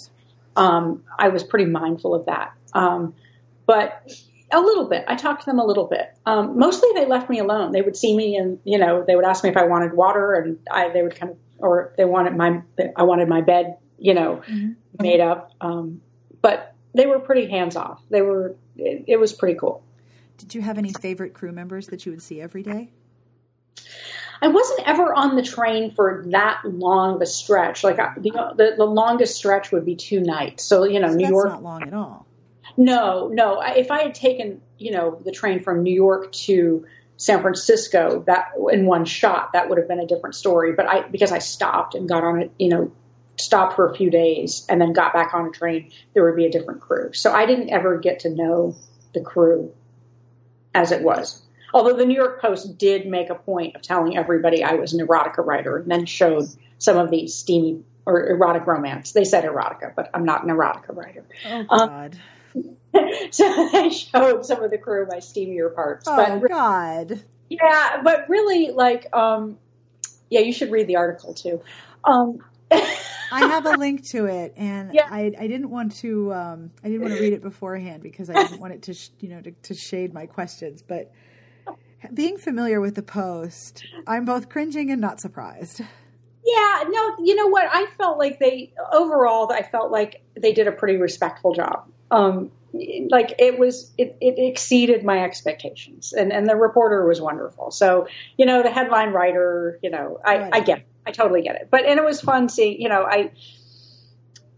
[0.56, 2.52] um, I was pretty mindful of that.
[2.74, 3.14] Um,
[3.66, 4.10] but
[4.52, 5.04] a little bit.
[5.06, 6.12] I talked to them a little bit.
[6.26, 7.72] Um, mostly they left me alone.
[7.72, 10.34] They would see me and, you know, they would ask me if I wanted water
[10.34, 12.62] and I, they would kind of, or they wanted my,
[12.96, 14.72] I wanted my bed, you know, mm-hmm.
[15.00, 15.52] made up.
[15.60, 16.00] Um,
[16.42, 18.02] but they were pretty hands off.
[18.10, 19.84] They were, it, it was pretty cool.
[20.40, 22.90] Did you have any favorite crew members that you would see every day?
[24.42, 27.84] I wasn't ever on the train for that long of a stretch.
[27.84, 30.64] Like the, the, the longest stretch would be two nights.
[30.64, 31.48] So you know, so New that's York.
[31.48, 32.26] Not long at all.
[32.76, 33.60] No, no.
[33.60, 36.86] If I had taken, you know, the train from New York to
[37.18, 40.72] San Francisco that in one shot, that would have been a different story.
[40.72, 42.92] But I, because I stopped and got on it, you know,
[43.36, 46.46] stopped for a few days and then got back on a train, there would be
[46.46, 47.12] a different crew.
[47.12, 48.76] So I didn't ever get to know
[49.12, 49.74] the crew
[50.74, 51.42] as it was.
[51.72, 55.06] Although the New York Post did make a point of telling everybody I was an
[55.06, 59.12] erotica writer and then showed some of the steamy or erotic romance.
[59.12, 61.24] They said erotica, but I'm not an erotica writer.
[61.46, 62.18] Oh, God.
[62.54, 62.76] Um,
[63.30, 66.08] so they showed some of the crew my steamier parts.
[66.08, 67.22] Oh but God.
[67.48, 69.58] Yeah, but really, like, um,
[70.28, 71.62] yeah, you should read the article too.
[72.04, 72.44] Um,
[73.30, 75.08] I have a link to it, and yeah.
[75.10, 78.34] I, I didn't want to um, I didn't want to read it beforehand because I
[78.34, 80.82] didn't want it to sh- you know to, to shade my questions.
[80.82, 81.12] But
[82.14, 85.80] being familiar with the post, I'm both cringing and not surprised.
[86.42, 87.68] Yeah, no, you know what?
[87.70, 92.50] I felt like they overall, I felt like they did a pretty respectful job um,
[92.72, 98.06] like it was it, it exceeded my expectations and and the reporter was wonderful so
[98.36, 100.54] you know the headline writer you know i right.
[100.54, 100.86] i get it.
[101.06, 101.68] I totally get it.
[101.70, 103.30] But and it was fun seeing you know i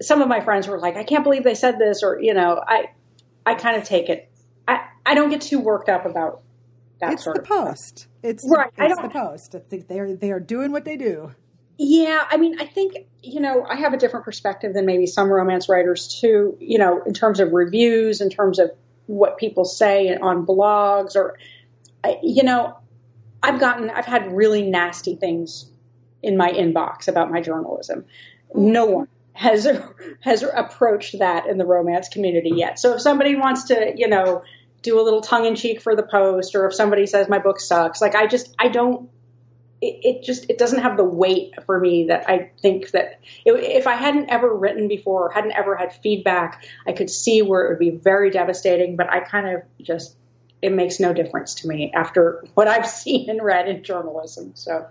[0.01, 2.63] some of my friends were like i can't believe they said this or you know
[2.67, 2.87] i
[3.47, 4.31] i kind of take it.
[4.67, 6.43] I i don't get too worked up about
[7.01, 7.99] that it's sort the of post.
[7.99, 8.11] Stuff.
[8.23, 9.55] it's right it's the post.
[9.55, 11.33] I think they're they are doing what they do.
[11.79, 15.29] Yeah, I mean, I think, you know, I have a different perspective than maybe some
[15.29, 18.71] romance writers too, you know, in terms of reviews, in terms of
[19.07, 21.39] what people say on blogs or,
[22.23, 22.77] you know,
[23.43, 25.72] I've gotten, I've had really nasty things
[26.23, 28.05] in my inbox about my journalism.
[28.55, 29.67] No one has
[30.21, 32.79] has approached that in the romance community yet.
[32.79, 34.43] So if somebody wants to, you know,
[34.83, 37.61] do a little tongue in cheek for the post, or if somebody says my book
[37.61, 39.09] sucks, like I just I don't
[39.81, 43.53] it, it, just it doesn't have the weight for me that I think that it,
[43.53, 47.67] if I hadn't ever written before, or hadn't ever had feedback, I could see where
[47.67, 48.97] it would be very devastating.
[48.97, 50.17] But I kind of just
[50.63, 54.53] it makes no difference to me after what I've seen and read in journalism.
[54.55, 54.87] So.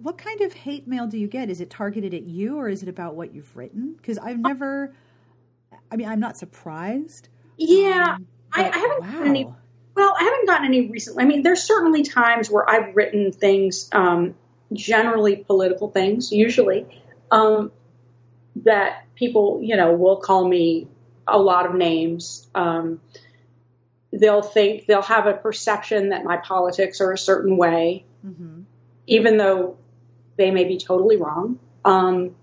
[0.00, 1.50] What kind of hate mail do you get?
[1.50, 3.94] Is it targeted at you or is it about what you've written?
[3.96, 4.94] Because I've never,
[5.90, 7.28] I mean, I'm not surprised.
[7.56, 9.22] Yeah, um, I, I, haven't wow.
[9.24, 9.48] any
[9.94, 11.22] well, I haven't gotten any recently.
[11.22, 14.34] I mean, there's certainly times where I've written things, um,
[14.72, 16.86] generally political things, usually,
[17.30, 17.70] um,
[18.56, 20.88] that people, you know, will call me
[21.28, 22.48] a lot of names.
[22.54, 23.00] Um,
[24.12, 28.62] they'll think, they'll have a perception that my politics are a certain way, mm-hmm.
[29.06, 29.76] Even though
[30.36, 31.58] they may be totally wrong.
[31.84, 32.34] Um,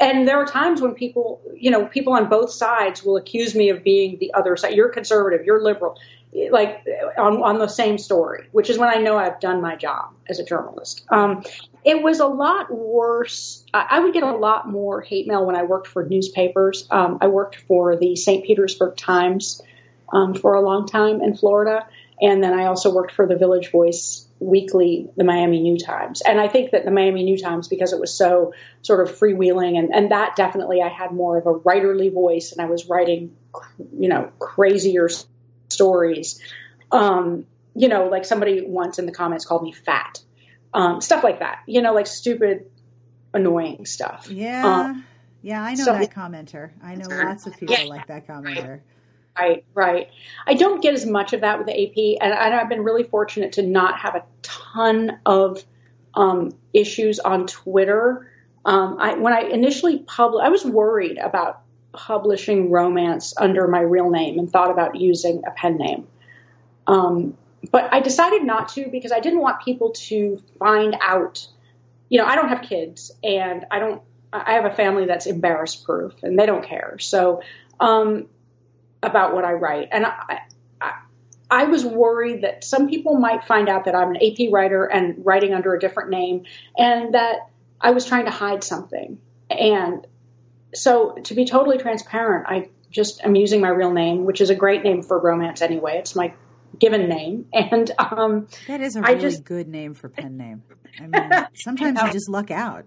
[0.00, 3.68] and there are times when people, you know, people on both sides will accuse me
[3.68, 4.74] of being the other side.
[4.74, 5.98] You're conservative, you're liberal
[6.50, 6.84] like
[7.18, 10.38] on, on the same story, which is when I know I've done my job as
[10.38, 11.04] a journalist.
[11.10, 11.42] Um,
[11.84, 13.64] it was a lot worse.
[13.74, 16.86] I would get a lot more hate mail when I worked for newspapers.
[16.90, 18.44] Um, I worked for the St.
[18.44, 19.60] Petersburg Times
[20.12, 21.86] um, for a long time in Florida,
[22.20, 26.22] and then I also worked for the Village Voice weekly, the Miami New Times.
[26.22, 28.52] And I think that the Miami New Times, because it was so
[28.82, 32.60] sort of freewheeling, and, and that definitely I had more of a writerly voice, and
[32.60, 33.36] I was writing,
[33.98, 35.08] you know, crazier
[35.68, 36.40] stories.
[36.90, 40.20] Um, you know, like somebody once in the comments called me fat,
[40.74, 41.60] um, stuff like that.
[41.66, 42.70] You know, like stupid,
[43.32, 44.28] annoying stuff.
[44.30, 45.06] Yeah, um,
[45.40, 46.70] yeah, I know so, that commenter.
[46.82, 47.84] I know lots of people yeah.
[47.84, 48.80] like that commenter.
[49.38, 50.10] Right, right.
[50.46, 53.52] I don't get as much of that with AP, and, and I've been really fortunate
[53.52, 55.64] to not have a ton of
[56.14, 58.30] um, issues on Twitter.
[58.64, 61.62] Um, I, when I initially published, I was worried about
[61.92, 66.06] publishing romance under my real name and thought about using a pen name.
[66.86, 67.36] Um,
[67.70, 71.46] but I decided not to because I didn't want people to find out.
[72.08, 74.02] You know, I don't have kids and I don't,
[74.32, 76.98] I have a family that's embarrassed proof and they don't care.
[76.98, 77.42] So,
[77.78, 78.26] um,
[79.02, 79.88] about what I write.
[79.92, 80.40] And I,
[80.80, 80.92] I,
[81.50, 85.24] I was worried that some people might find out that I'm an AP writer and
[85.24, 86.44] writing under a different name
[86.76, 89.18] and that I was trying to hide something.
[89.48, 90.06] And
[90.74, 94.54] so to be totally transparent, I just am using my real name, which is a
[94.54, 95.98] great name for romance anyway.
[95.98, 96.34] It's my
[96.78, 100.62] given name, and um, that is a really just, good name for pen name.
[100.98, 102.86] I mean, sometimes you just luck out.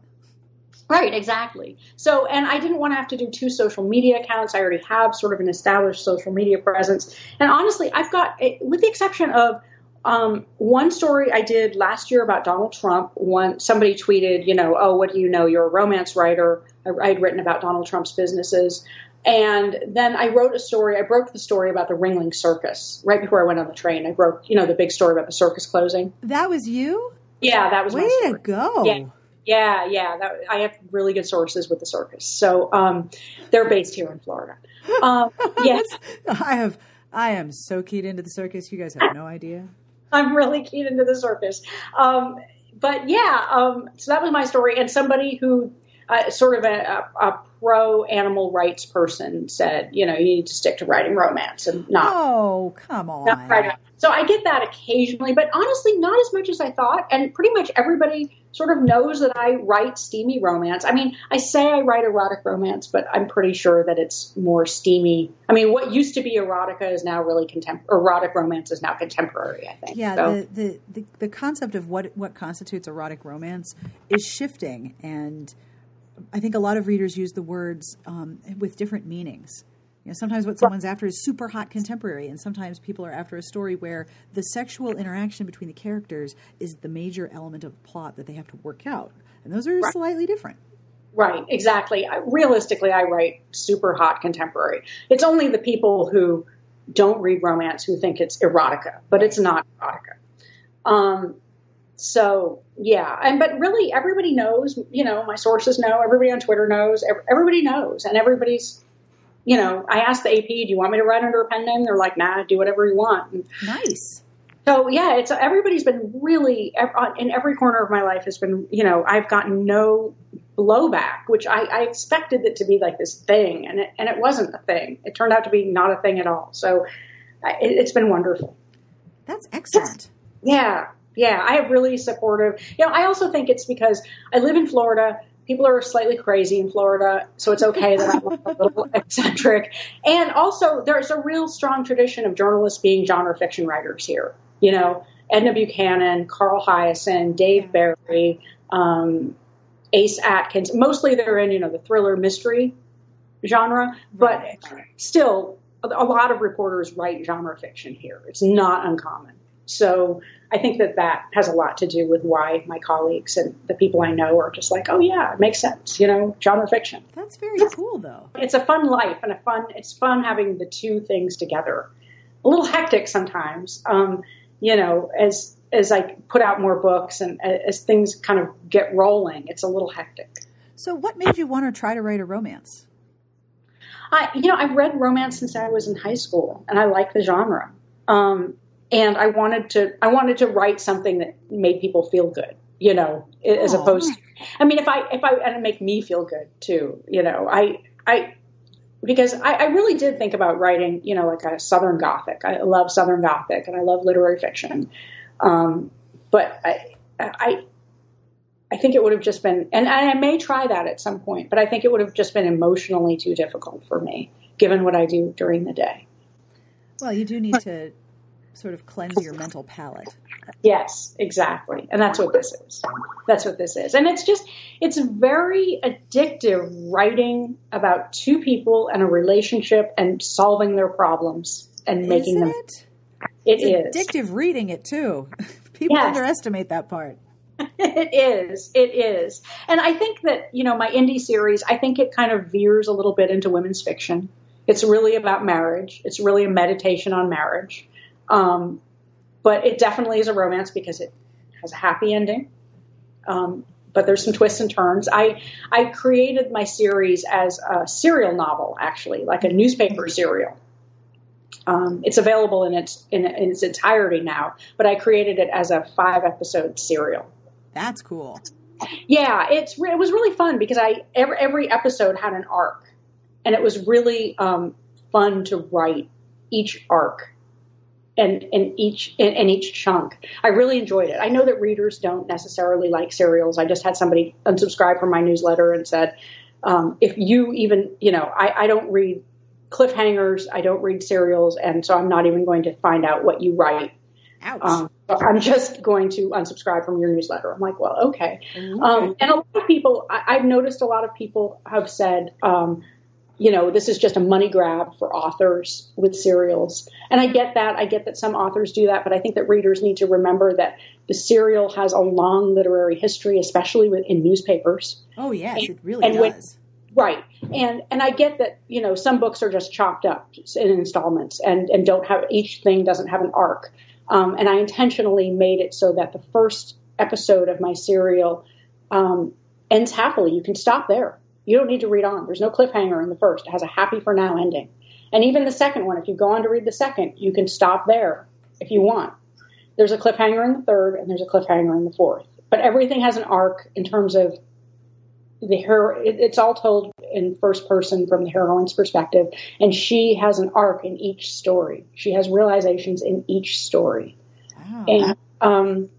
[0.89, 1.77] Right, exactly.
[1.95, 4.53] So, and I didn't want to have to do two social media accounts.
[4.53, 8.81] I already have sort of an established social media presence, and honestly, I've got, with
[8.81, 9.61] the exception of
[10.05, 13.11] um, one story I did last year about Donald Trump.
[13.15, 15.45] One somebody tweeted, you know, oh, what do you know?
[15.45, 16.63] You're a romance writer.
[16.85, 18.85] I, had written about Donald Trump's businesses,
[19.25, 20.97] and then I wrote a story.
[20.97, 24.05] I broke the story about the Ringling Circus right before I went on the train.
[24.05, 26.11] I broke, you know, the big story about the circus closing.
[26.23, 27.13] That was you.
[27.39, 28.83] Yeah, that was way to go.
[28.85, 29.05] Yeah.
[29.45, 32.25] Yeah, yeah, that, I have really good sources with the circus.
[32.25, 33.09] So um,
[33.51, 34.55] they're based here in Florida.
[35.01, 35.31] Um,
[35.63, 35.85] yes,
[36.27, 36.77] I have.
[37.11, 38.71] I am so keyed into the circus.
[38.71, 39.67] You guys have no idea.
[40.11, 41.61] I'm really keyed into the circus.
[41.97, 42.37] Um,
[42.79, 44.79] but yeah, um, so that was my story.
[44.79, 45.73] And somebody who,
[46.09, 50.47] uh, sort of a, a, a, pro animal rights person, said, you know, you need
[50.47, 52.11] to stick to writing romance and not.
[52.13, 53.25] Oh, come on.
[53.25, 57.07] Not so I get that occasionally, but honestly, not as much as I thought.
[57.09, 60.85] And pretty much everybody sort of knows that I write steamy romance.
[60.85, 64.65] I mean, I say I write erotic romance, but I'm pretty sure that it's more
[64.65, 65.31] steamy.
[65.49, 68.01] I mean, what used to be erotica is now really contemporary.
[68.01, 69.67] Erotic romance is now contemporary.
[69.67, 69.97] I think.
[69.97, 70.35] Yeah, so.
[70.35, 73.75] the, the, the the concept of what what constitutes erotic romance
[74.09, 75.53] is shifting, and
[76.31, 79.65] I think a lot of readers use the words um, with different meanings.
[80.03, 83.37] You know, sometimes what someone's after is super hot contemporary, and sometimes people are after
[83.37, 87.89] a story where the sexual interaction between the characters is the major element of the
[87.89, 89.13] plot that they have to work out,
[89.45, 89.93] and those are right.
[89.93, 90.57] slightly different.
[91.15, 92.07] Right, exactly.
[92.25, 94.81] Realistically, I write super hot contemporary.
[95.09, 96.47] It's only the people who
[96.91, 100.15] don't read romance who think it's erotica, but it's not erotica.
[100.85, 101.35] Um,
[101.95, 104.77] so yeah, and but really everybody knows.
[104.91, 106.01] You know, my sources know.
[106.03, 107.05] Everybody on Twitter knows.
[107.29, 108.82] Everybody knows, and everybody's
[109.45, 111.65] you know, I asked the AP, do you want me to write under a pen
[111.65, 111.83] name?
[111.83, 113.33] They're like, nah, do whatever you want.
[113.33, 114.23] And nice.
[114.65, 118.67] So yeah, it's everybody's been really uh, in every corner of my life has been,
[118.71, 120.15] you know, I've gotten no
[120.57, 124.17] blowback, which I, I expected it to be like this thing, and it, and it
[124.19, 124.99] wasn't a thing.
[125.03, 126.49] It turned out to be not a thing at all.
[126.53, 126.85] So
[127.43, 128.55] it, it's been wonderful.
[129.25, 130.09] That's excellent.
[130.43, 132.61] Yeah, yeah, I have really supportive.
[132.77, 134.01] You know, I also think it's because
[134.33, 138.25] I live in Florida people are slightly crazy in Florida, so it's okay that I'm
[138.25, 139.73] a little eccentric.
[140.05, 144.35] And also, there's a real strong tradition of journalists being genre fiction writers here.
[144.59, 148.39] You know, Edna Buchanan, Carl Hiaasen, Dave Barry,
[148.69, 149.35] um,
[149.91, 150.73] Ace Atkins.
[150.73, 152.73] Mostly they're in, you know, the thriller mystery
[153.45, 154.43] genre, but
[154.97, 158.21] still, a lot of reporters write genre fiction here.
[158.27, 159.35] It's not uncommon.
[159.65, 163.55] So I think that that has a lot to do with why my colleagues and
[163.67, 166.67] the people I know are just like, oh yeah, it makes sense, you know, genre
[166.67, 167.03] fiction.
[167.13, 168.29] That's very cool, though.
[168.35, 169.65] It's a fun life and a fun.
[169.75, 171.89] It's fun having the two things together.
[172.45, 174.23] A little hectic sometimes, um,
[174.59, 178.93] you know, as as I put out more books and as things kind of get
[178.93, 180.29] rolling, it's a little hectic.
[180.75, 182.85] So, what made you want to try to write a romance?
[184.11, 187.13] I, you know, I've read romance since I was in high school, and I like
[187.13, 187.71] the genre.
[188.07, 188.55] Um,
[188.93, 192.93] and I wanted to, I wanted to write something that made people feel good, you
[192.93, 194.13] know, as opposed.
[194.13, 194.21] To,
[194.59, 197.49] I mean, if I, if I, and it make me feel good too, you know,
[197.49, 198.35] I, I,
[199.03, 202.45] because I, I really did think about writing, you know, like a Southern Gothic.
[202.45, 204.91] I love Southern Gothic, and I love literary fiction.
[205.39, 205.91] Um,
[206.31, 207.63] but I, I,
[208.71, 211.49] I think it would have just been, and I may try that at some point,
[211.49, 214.95] but I think it would have just been emotionally too difficult for me, given what
[214.95, 216.07] I do during the day.
[217.01, 217.91] Well, you do need to
[218.53, 220.07] sort of cleanse your mental palate.
[220.61, 221.87] Yes, exactly.
[221.91, 222.81] And that's what this is.
[223.27, 223.93] That's what this is.
[223.93, 224.47] And it's just,
[224.81, 232.07] it's very addictive writing about two people and a relationship and solving their problems and
[232.07, 232.53] making Isn't them.
[232.55, 232.87] It?
[233.45, 234.07] It it's is.
[234.07, 235.29] addictive reading it too.
[235.73, 236.15] People Yes.
[236.15, 237.17] underestimate that part.
[237.59, 238.13] it
[238.51, 238.71] is.
[238.73, 239.41] It is.
[239.67, 242.87] And I think that, you know, my indie series, I think it kind of veers
[242.87, 244.29] a little bit into women's fiction.
[244.67, 246.01] It's really about marriage.
[246.05, 247.87] It's really a meditation on marriage.
[248.29, 248.81] Um,
[249.43, 251.13] but it definitely is a romance because it
[251.61, 252.49] has a happy ending.
[253.27, 255.07] Um, but there's some twists and turns.
[255.11, 260.57] I I created my series as a serial novel, actually, like a newspaper serial.
[261.65, 265.71] Um, it's available in its in, in its entirety now, but I created it as
[265.71, 267.29] a five episode serial.
[267.73, 268.41] That's cool.
[269.07, 272.83] Yeah, it's it was really fun because I every every episode had an arc,
[273.45, 274.75] and it was really um,
[275.11, 276.09] fun to write
[276.51, 277.32] each arc
[278.17, 280.17] and and each and, each chunk.
[280.43, 281.17] I really enjoyed it.
[281.19, 283.57] I know that readers don't necessarily like serials.
[283.57, 286.15] I just had somebody unsubscribe from my newsletter and said,
[286.63, 289.23] um, if you even you know, I, I don't read
[289.69, 290.45] cliffhangers.
[290.51, 293.55] I don't read serials, and so I'm not even going to find out what you
[293.55, 293.93] write.
[294.61, 297.51] Um, I'm just going to unsubscribe from your newsletter.
[297.53, 298.41] I'm like, well, okay.
[298.81, 302.33] Um, and a lot of people, I, I've noticed a lot of people have said,
[302.43, 302.83] um,
[303.37, 306.87] you know, this is just a money grab for authors with serials.
[307.09, 307.75] And I get that.
[307.75, 310.55] I get that some authors do that, but I think that readers need to remember
[310.55, 310.77] that
[311.07, 315.01] the serial has a long literary history, especially with, in newspapers.
[315.17, 316.57] oh yes, it really and when- does.
[316.95, 317.23] Right.
[317.51, 321.39] And and I get that, you know, some books are just chopped up in installments
[321.39, 323.73] and, and don't have each thing doesn't have an arc.
[324.07, 328.45] Um, and I intentionally made it so that the first episode of my serial
[328.91, 329.33] um,
[329.71, 330.33] ends happily.
[330.33, 331.17] You can stop there.
[331.45, 332.25] You don't need to read on.
[332.25, 333.47] There's no cliffhanger in the first.
[333.47, 334.69] It has a happy for now ending.
[335.11, 337.47] And even the second one, if you go on to read the second, you can
[337.47, 338.27] stop there
[338.59, 339.13] if you want.
[339.77, 342.25] There's a cliffhanger in the third and there's a cliffhanger in the fourth.
[342.49, 344.37] But everything has an arc in terms of
[345.41, 346.01] the hero.
[346.03, 349.27] It's all told in first person from the heroine's perspective,
[349.59, 351.85] and she has an arc in each story.
[351.95, 354.17] She has realizations in each story.
[354.57, 354.85] Wow.
[354.87, 355.89] And, um,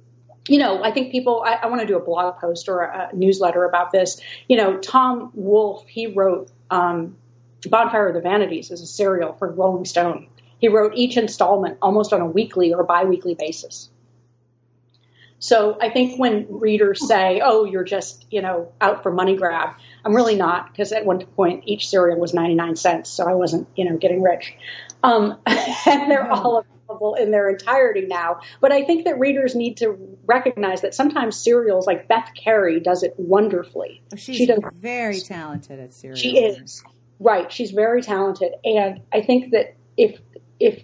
[0.48, 3.10] you know, I think people, I, I want to do a blog post or a,
[3.14, 4.20] newsletter about this.
[4.48, 7.16] You know, Tom Wolfe, he wrote um,
[7.66, 10.28] Bonfire of the Vanities as a serial for Rolling Stone.
[10.58, 13.88] He wrote each installment almost on a weekly or biweekly basis.
[15.38, 19.74] So I think when readers say, "Oh, you're just you know out for money grab,"
[20.02, 23.68] I'm really not because at one point each serial was 99 cents, so I wasn't
[23.76, 24.54] you know getting rich.
[25.02, 26.64] Um, and they're all
[26.94, 28.40] available in their entirety now.
[28.60, 33.02] But I think that readers need to recognize that sometimes serials like Beth Kery, does
[33.02, 34.02] it wonderfully.
[34.12, 36.20] Oh, She's she does very talented at serials.
[36.20, 36.82] she is
[37.18, 37.50] right.
[37.52, 40.18] She's very talented, and I think that if
[40.58, 40.82] if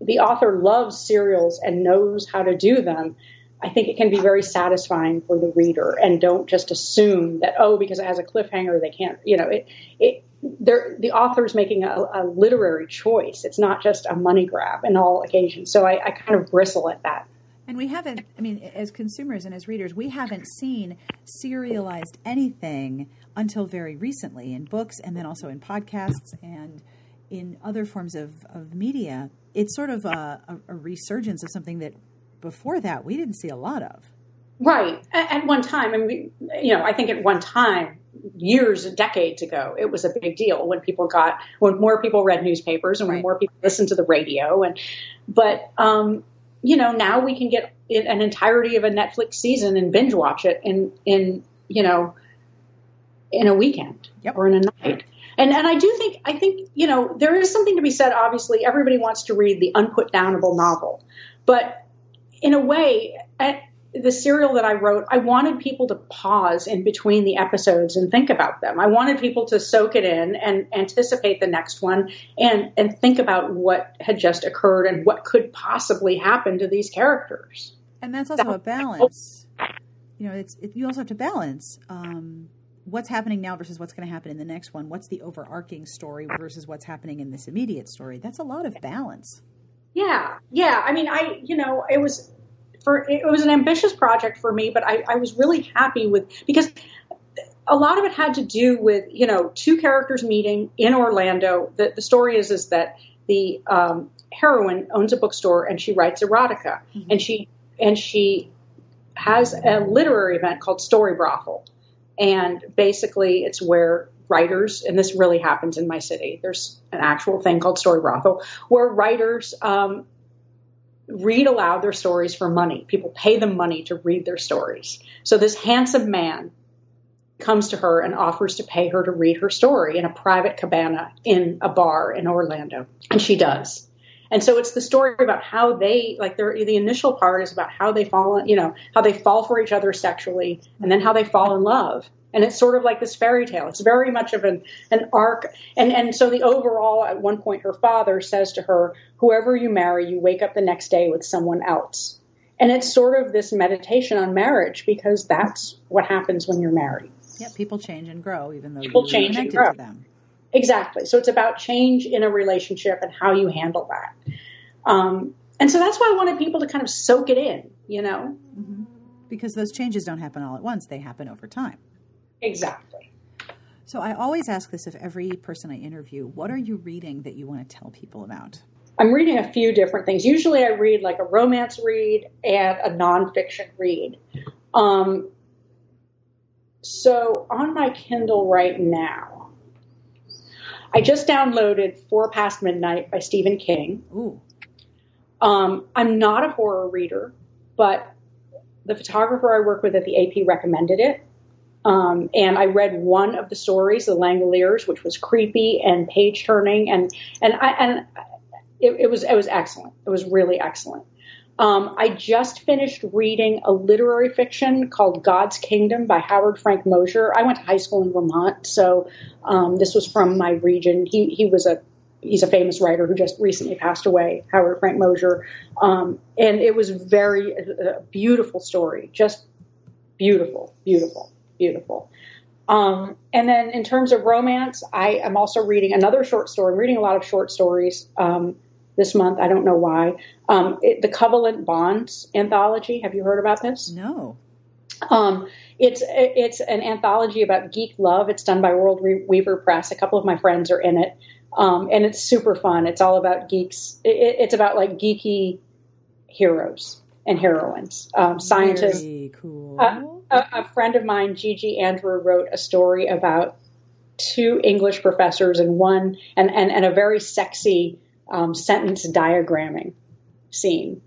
[0.00, 3.16] the author loves serials and knows how to do them,
[3.62, 5.98] I think it can be very satisfying for the reader.
[6.02, 9.18] And don't just assume that oh, because it has a cliffhanger, they can't.
[9.24, 9.68] You know, it
[9.98, 10.24] it.
[10.42, 13.44] They're, the author's making a, a literary choice.
[13.44, 15.70] It's not just a money grab in all occasions.
[15.70, 17.26] So I, I kind of bristle at that.
[17.66, 23.08] And we haven't, I mean, as consumers and as readers, we haven't seen serialized anything
[23.36, 26.82] until very recently in books and then also in podcasts and
[27.30, 29.30] in other forms of, of media.
[29.54, 31.94] It's sort of a, a, a resurgence of something that
[32.40, 34.10] before that we didn't see a lot of.
[34.58, 35.00] Right.
[35.12, 36.30] At, at one time, and we,
[36.60, 37.99] you know, I think at one time,
[38.36, 42.24] years, and decades ago, it was a big deal when people got, when more people
[42.24, 43.22] read newspapers and when Right.
[43.22, 44.62] more people listened to the radio.
[44.62, 44.78] And,
[45.28, 46.24] but, um,
[46.62, 50.44] you know, now we can get an entirety of a Netflix season and binge watch
[50.44, 52.14] it in, in, you know,
[53.32, 54.36] in a weekend yep.
[54.36, 55.04] or in a night.
[55.38, 58.12] And, and I do think, I think, you know, there is something to be said.
[58.12, 61.02] Obviously, everybody wants to read the unputdownable novel,
[61.46, 61.86] but
[62.42, 63.16] in a way,
[63.92, 68.10] the serial that I wrote, I wanted people to pause in between the episodes and
[68.10, 68.78] think about them.
[68.78, 73.18] I wanted people to soak it in and anticipate the next one and, and think
[73.18, 77.74] about what had just occurred and what could possibly happen to these characters.
[78.00, 79.46] And that's also a balance.
[80.18, 82.48] You know, it's it, you also have to balance um,
[82.84, 84.88] what's happening now versus what's going to happen in the next one.
[84.88, 88.18] What's the overarching story versus what's happening in this immediate story?
[88.18, 89.42] That's a lot of balance.
[89.94, 90.82] Yeah, yeah.
[90.84, 92.30] I mean, I you know, it was
[92.82, 96.28] for it was an ambitious project for me, but I, I was really happy with
[96.46, 96.70] because
[97.66, 101.72] a lot of it had to do with you know two characters meeting in Orlando.
[101.76, 106.22] The the story is is that the um, heroine owns a bookstore and she writes
[106.22, 107.10] erotica mm-hmm.
[107.10, 108.50] and she and she
[109.14, 111.64] has a literary event called Story Brothel,
[112.18, 116.38] and basically it's where writers, and this really happens in my city.
[116.40, 120.06] There's an actual thing called Story Brothel where writers um,
[121.10, 122.84] read aloud their stories for money.
[122.86, 125.00] People pay them money to read their stories.
[125.24, 126.52] So this handsome man
[127.38, 130.56] comes to her and offers to pay her to read her story in a private
[130.58, 132.86] cabana in a bar in Orlando.
[133.10, 133.86] And she does.
[134.30, 137.70] And so it's the story about how they, like their the initial part is about
[137.70, 141.12] how they fall, you know, how they fall for each other sexually and then how
[141.12, 142.08] they fall in love.
[142.32, 143.68] And it's sort of like this fairy tale.
[143.68, 145.52] It's very much of an, an arc.
[145.76, 149.68] And, and so the overall, at one point, her father says to her, whoever you
[149.68, 152.20] marry, you wake up the next day with someone else.
[152.60, 157.10] And it's sort of this meditation on marriage because that's what happens when you're married.
[157.38, 159.72] Yeah, people change and grow even though people you're change and grow.
[159.72, 160.04] to them.
[160.52, 161.06] Exactly.
[161.06, 164.34] So it's about change in a relationship and how you handle that.
[164.84, 168.02] Um, and so that's why I wanted people to kind of soak it in, you
[168.02, 168.36] know?
[168.58, 168.84] Mm-hmm.
[169.28, 171.78] Because those changes don't happen all at once, they happen over time.
[172.42, 173.12] Exactly.
[173.86, 177.34] So I always ask this of every person I interview what are you reading that
[177.34, 178.62] you want to tell people about?
[178.98, 180.24] I'm reading a few different things.
[180.24, 184.18] Usually I read like a romance read and a nonfiction read.
[184.74, 185.30] Um,
[186.82, 189.50] so on my Kindle right now,
[190.94, 194.04] I just downloaded Four Past Midnight by Stephen King.
[194.14, 194.40] Ooh.
[195.40, 197.32] Um, I'm not a horror reader,
[197.76, 198.14] but
[198.84, 201.24] the photographer I work with at the AP recommended it.
[201.84, 206.44] Um, and I read one of the stories, The Langoliers, which was creepy and page
[206.44, 207.10] turning, and
[207.40, 208.06] and I and
[208.80, 209.94] it, it, was it was excellent.
[210.06, 211.04] It was really excellent.
[211.58, 217.32] Um, I just finished reading a literary fiction called God's Kingdom by Howard Frank Mosher.
[217.36, 219.10] I went to high school in Vermont, so
[219.44, 221.06] um, this was from my region.
[221.06, 221.80] He he was a
[222.20, 225.46] he's a famous writer who just recently passed away, Howard Frank Mosher,
[225.80, 229.46] um, and it was very a beautiful story, just
[230.18, 232.10] beautiful, beautiful beautiful.
[232.66, 236.72] Um, and then in terms of romance, I am also reading another short story.
[236.72, 238.56] I'm reading a lot of short stories um,
[238.96, 239.38] this month.
[239.38, 240.14] I don't know why.
[240.48, 243.00] Um, it, the Covalent Bonds anthology.
[243.00, 243.90] Have you heard about this?
[243.90, 244.36] No.
[245.08, 245.48] Um,
[245.78, 248.28] it's it's an anthology about geek love.
[248.28, 249.92] It's done by World Weaver Press.
[249.92, 251.16] A couple of my friends are in it,
[251.56, 252.86] um, and it's super fun.
[252.86, 253.98] It's all about geeks.
[254.04, 255.58] It, it's about like geeky
[256.28, 259.00] heroes and heroines, um, scientists.
[259.00, 259.80] Very cool.
[259.80, 263.56] Uh, a, a friend of mine, Gigi Andrew, wrote a story about
[264.16, 267.98] two English professors and one and, and, and a very sexy
[268.30, 269.94] um, sentence diagramming
[270.50, 271.00] scene,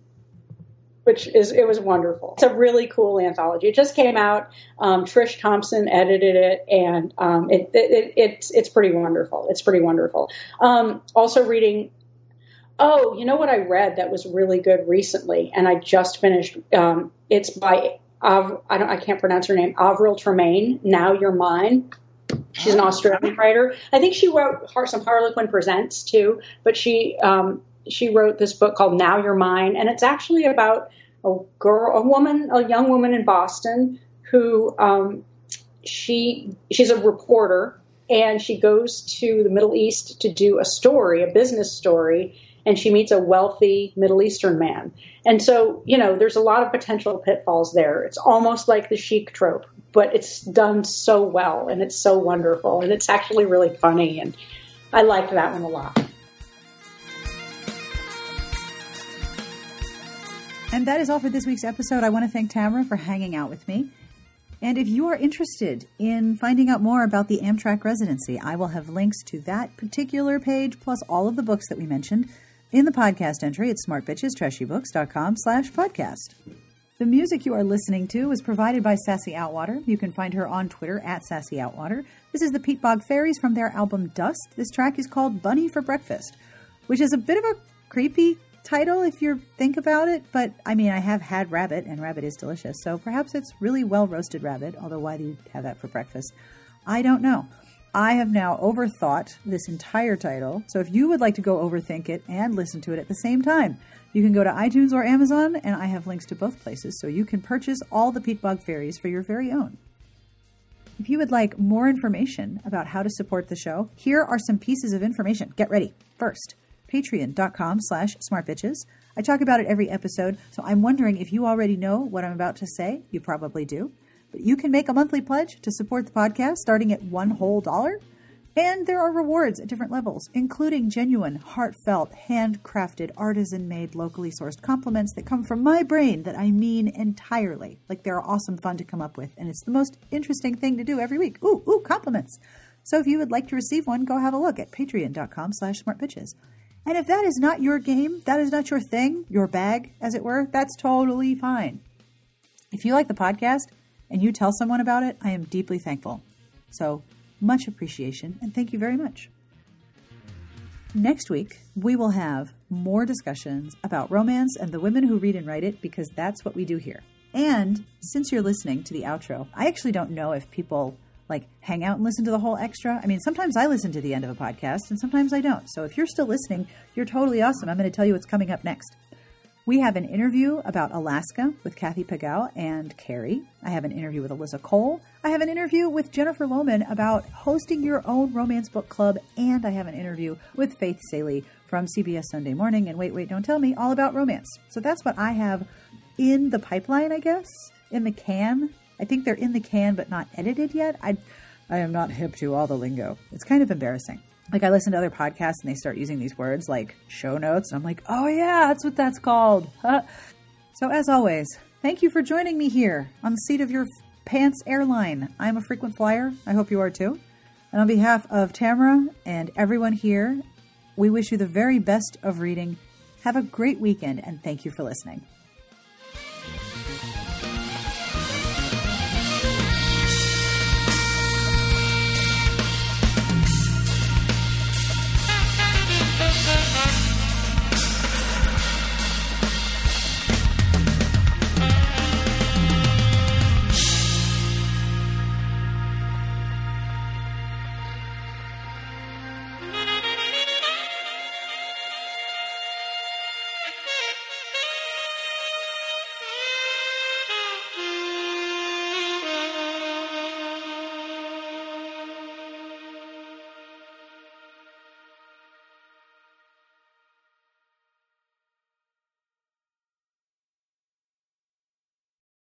[1.04, 2.34] which is it was wonderful.
[2.34, 3.68] It's a really cool anthology.
[3.68, 4.50] It just came out.
[4.80, 9.48] Um, Trysh Thompson edited it, and um, it, it, it, it's it's pretty wonderful.
[9.50, 10.30] It's pretty wonderful.
[10.60, 11.92] Um, also reading.
[12.80, 16.58] Oh, you know what I read that was really good recently, and I just finished.
[16.74, 21.32] Um, it's by Av, I don't, I can't pronounce her name, Avril Tremayne, Now You're
[21.32, 21.92] Mine.
[22.54, 22.86] She's an oh.
[22.86, 23.76] Australian writer.
[23.92, 28.76] I think she wrote some Harlequin Presents too, but she, um, she wrote this book
[28.76, 30.90] called Now You're Mine, and it's actually about
[31.26, 34.00] a girl, a woman, a young woman in Boston
[34.32, 35.26] who, um,
[35.84, 41.24] she, she's a reporter and she goes to the Middle East to do a story,
[41.24, 44.94] a business story, and she meets a wealthy Middle Eastern man.
[45.26, 48.04] And so, you know, there's a lot of potential pitfalls there.
[48.04, 52.82] It's almost like the sheikh trope, but it's done so well and it's so wonderful
[52.82, 54.20] and it's actually really funny.
[54.20, 54.36] And
[54.92, 55.98] I liked that one a lot.
[60.72, 62.04] And that is all for this week's episode.
[62.04, 63.90] I want to thank Tamara for hanging out with me.
[64.60, 68.70] And if you are interested in finding out more about the Amtrak residency, I will
[68.70, 72.30] have links to that particular page plus all of the books that we mentioned
[72.74, 76.34] in the podcast entry at smartbitchestrashybooks.com slash podcast.
[76.98, 79.88] The music you are listening to was provided by Sassy Outwater.
[79.88, 82.04] You can find her on Twitter at Sassy Outwater.
[82.32, 84.50] This is the Peatbog Faeries from their album Dust.
[84.56, 86.36] This track is called Bunny for Breakfast,
[86.88, 87.56] which is a bit of a
[87.90, 92.02] creepy title if you think about it, but I mean, I have had rabbit, and
[92.02, 95.64] rabbit is delicious, so perhaps it's really well roasted rabbit, although why do you have
[95.64, 96.34] that for breakfast?
[96.88, 97.48] I don't know.
[97.96, 102.10] I have now overthought this entire title, so if you would like to go overthink
[102.10, 103.78] it and listen to it at the same time,
[104.14, 107.06] you can go to iTunes or Amazon, and I have links to both places, so
[107.06, 109.78] you can purchase all the Peatbog Faeries for your very own.
[111.00, 114.58] If you would like more information about how to support the show, here are some
[114.58, 115.54] pieces of information.
[115.56, 115.94] Get ready.
[116.18, 116.56] First,
[116.92, 118.86] patreon.com slash smartbitches.
[119.16, 122.34] I talk about it every episode, so I'm wondering if you already know what I'm
[122.34, 123.04] about to say.
[123.12, 123.92] You probably do.
[124.34, 127.62] But you can make a monthly pledge to support the podcast starting at one whole
[127.62, 128.00] dollar.
[128.56, 134.62] And there are rewards at different levels, including genuine, heartfelt, handcrafted, artisan made, locally sourced
[134.62, 137.80] compliments that come from my brain that I mean entirely.
[137.90, 140.84] Like they're awesome fun to come up with, and it's the most interesting thing to
[140.84, 141.44] do every week.
[141.44, 142.38] Ooh, ooh, compliments.
[142.84, 145.82] So if you would like to receive one, go have a look at patreon.com slash
[145.82, 146.36] smartbitches.
[146.86, 150.14] And if that is not your game, that is not your thing, your bag, as
[150.14, 151.80] it were, that's totally fine.
[152.72, 153.68] If you like the podcast
[154.14, 156.22] and you tell someone about it, I am deeply thankful.
[156.70, 157.04] So,
[157.42, 159.30] much appreciation and thank you very much.
[160.96, 165.48] Next week, we will have more discussions about romance and the women who read and
[165.48, 167.02] write it because that's what we do here.
[167.34, 170.96] And since you're listening to the outro, I actually don't know if people
[171.28, 173.00] like hang out and listen to the whole extra.
[173.02, 175.68] I mean, sometimes I listen to the end of a podcast and sometimes I don't.
[175.68, 177.70] So if you're still listening, you're totally awesome.
[177.70, 178.96] I'm going to tell you what's coming up next.
[179.66, 183.44] We have an interview about Alaska with Kathy Pagel and Carrie.
[183.64, 185.00] I have an interview with Alyssa Cole.
[185.24, 189.18] I have an interview with Jennifer Lohmann about hosting your own romance book club.
[189.38, 193.30] And I have an interview with Faith Salie from CBS Sunday Morning and Wait, Wait,
[193.30, 194.50] Don't Tell Me all about romance.
[194.68, 195.66] So that's what I have
[196.18, 197.48] in the pipeline, I guess,
[197.90, 200.98] in the can I think they're in the can but not edited yet.
[201.02, 201.18] I
[201.70, 203.18] I am not hip to all the lingo.
[203.32, 204.22] It's kind of embarrassing.
[204.52, 207.72] Like I listen to other podcasts and they start using these words like show notes
[207.72, 209.70] and I'm like, "Oh yeah, that's what that's called."
[210.74, 211.48] so as always,
[211.82, 213.88] thank you for joining me here on the seat of your
[214.26, 215.34] pants airline.
[215.40, 216.34] I'm a frequent flyer.
[216.46, 217.20] I hope you are too.
[217.72, 220.40] And on behalf of Tamara and everyone here,
[220.96, 222.78] we wish you the very best of reading.
[223.24, 225.26] Have a great weekend and thank you for listening.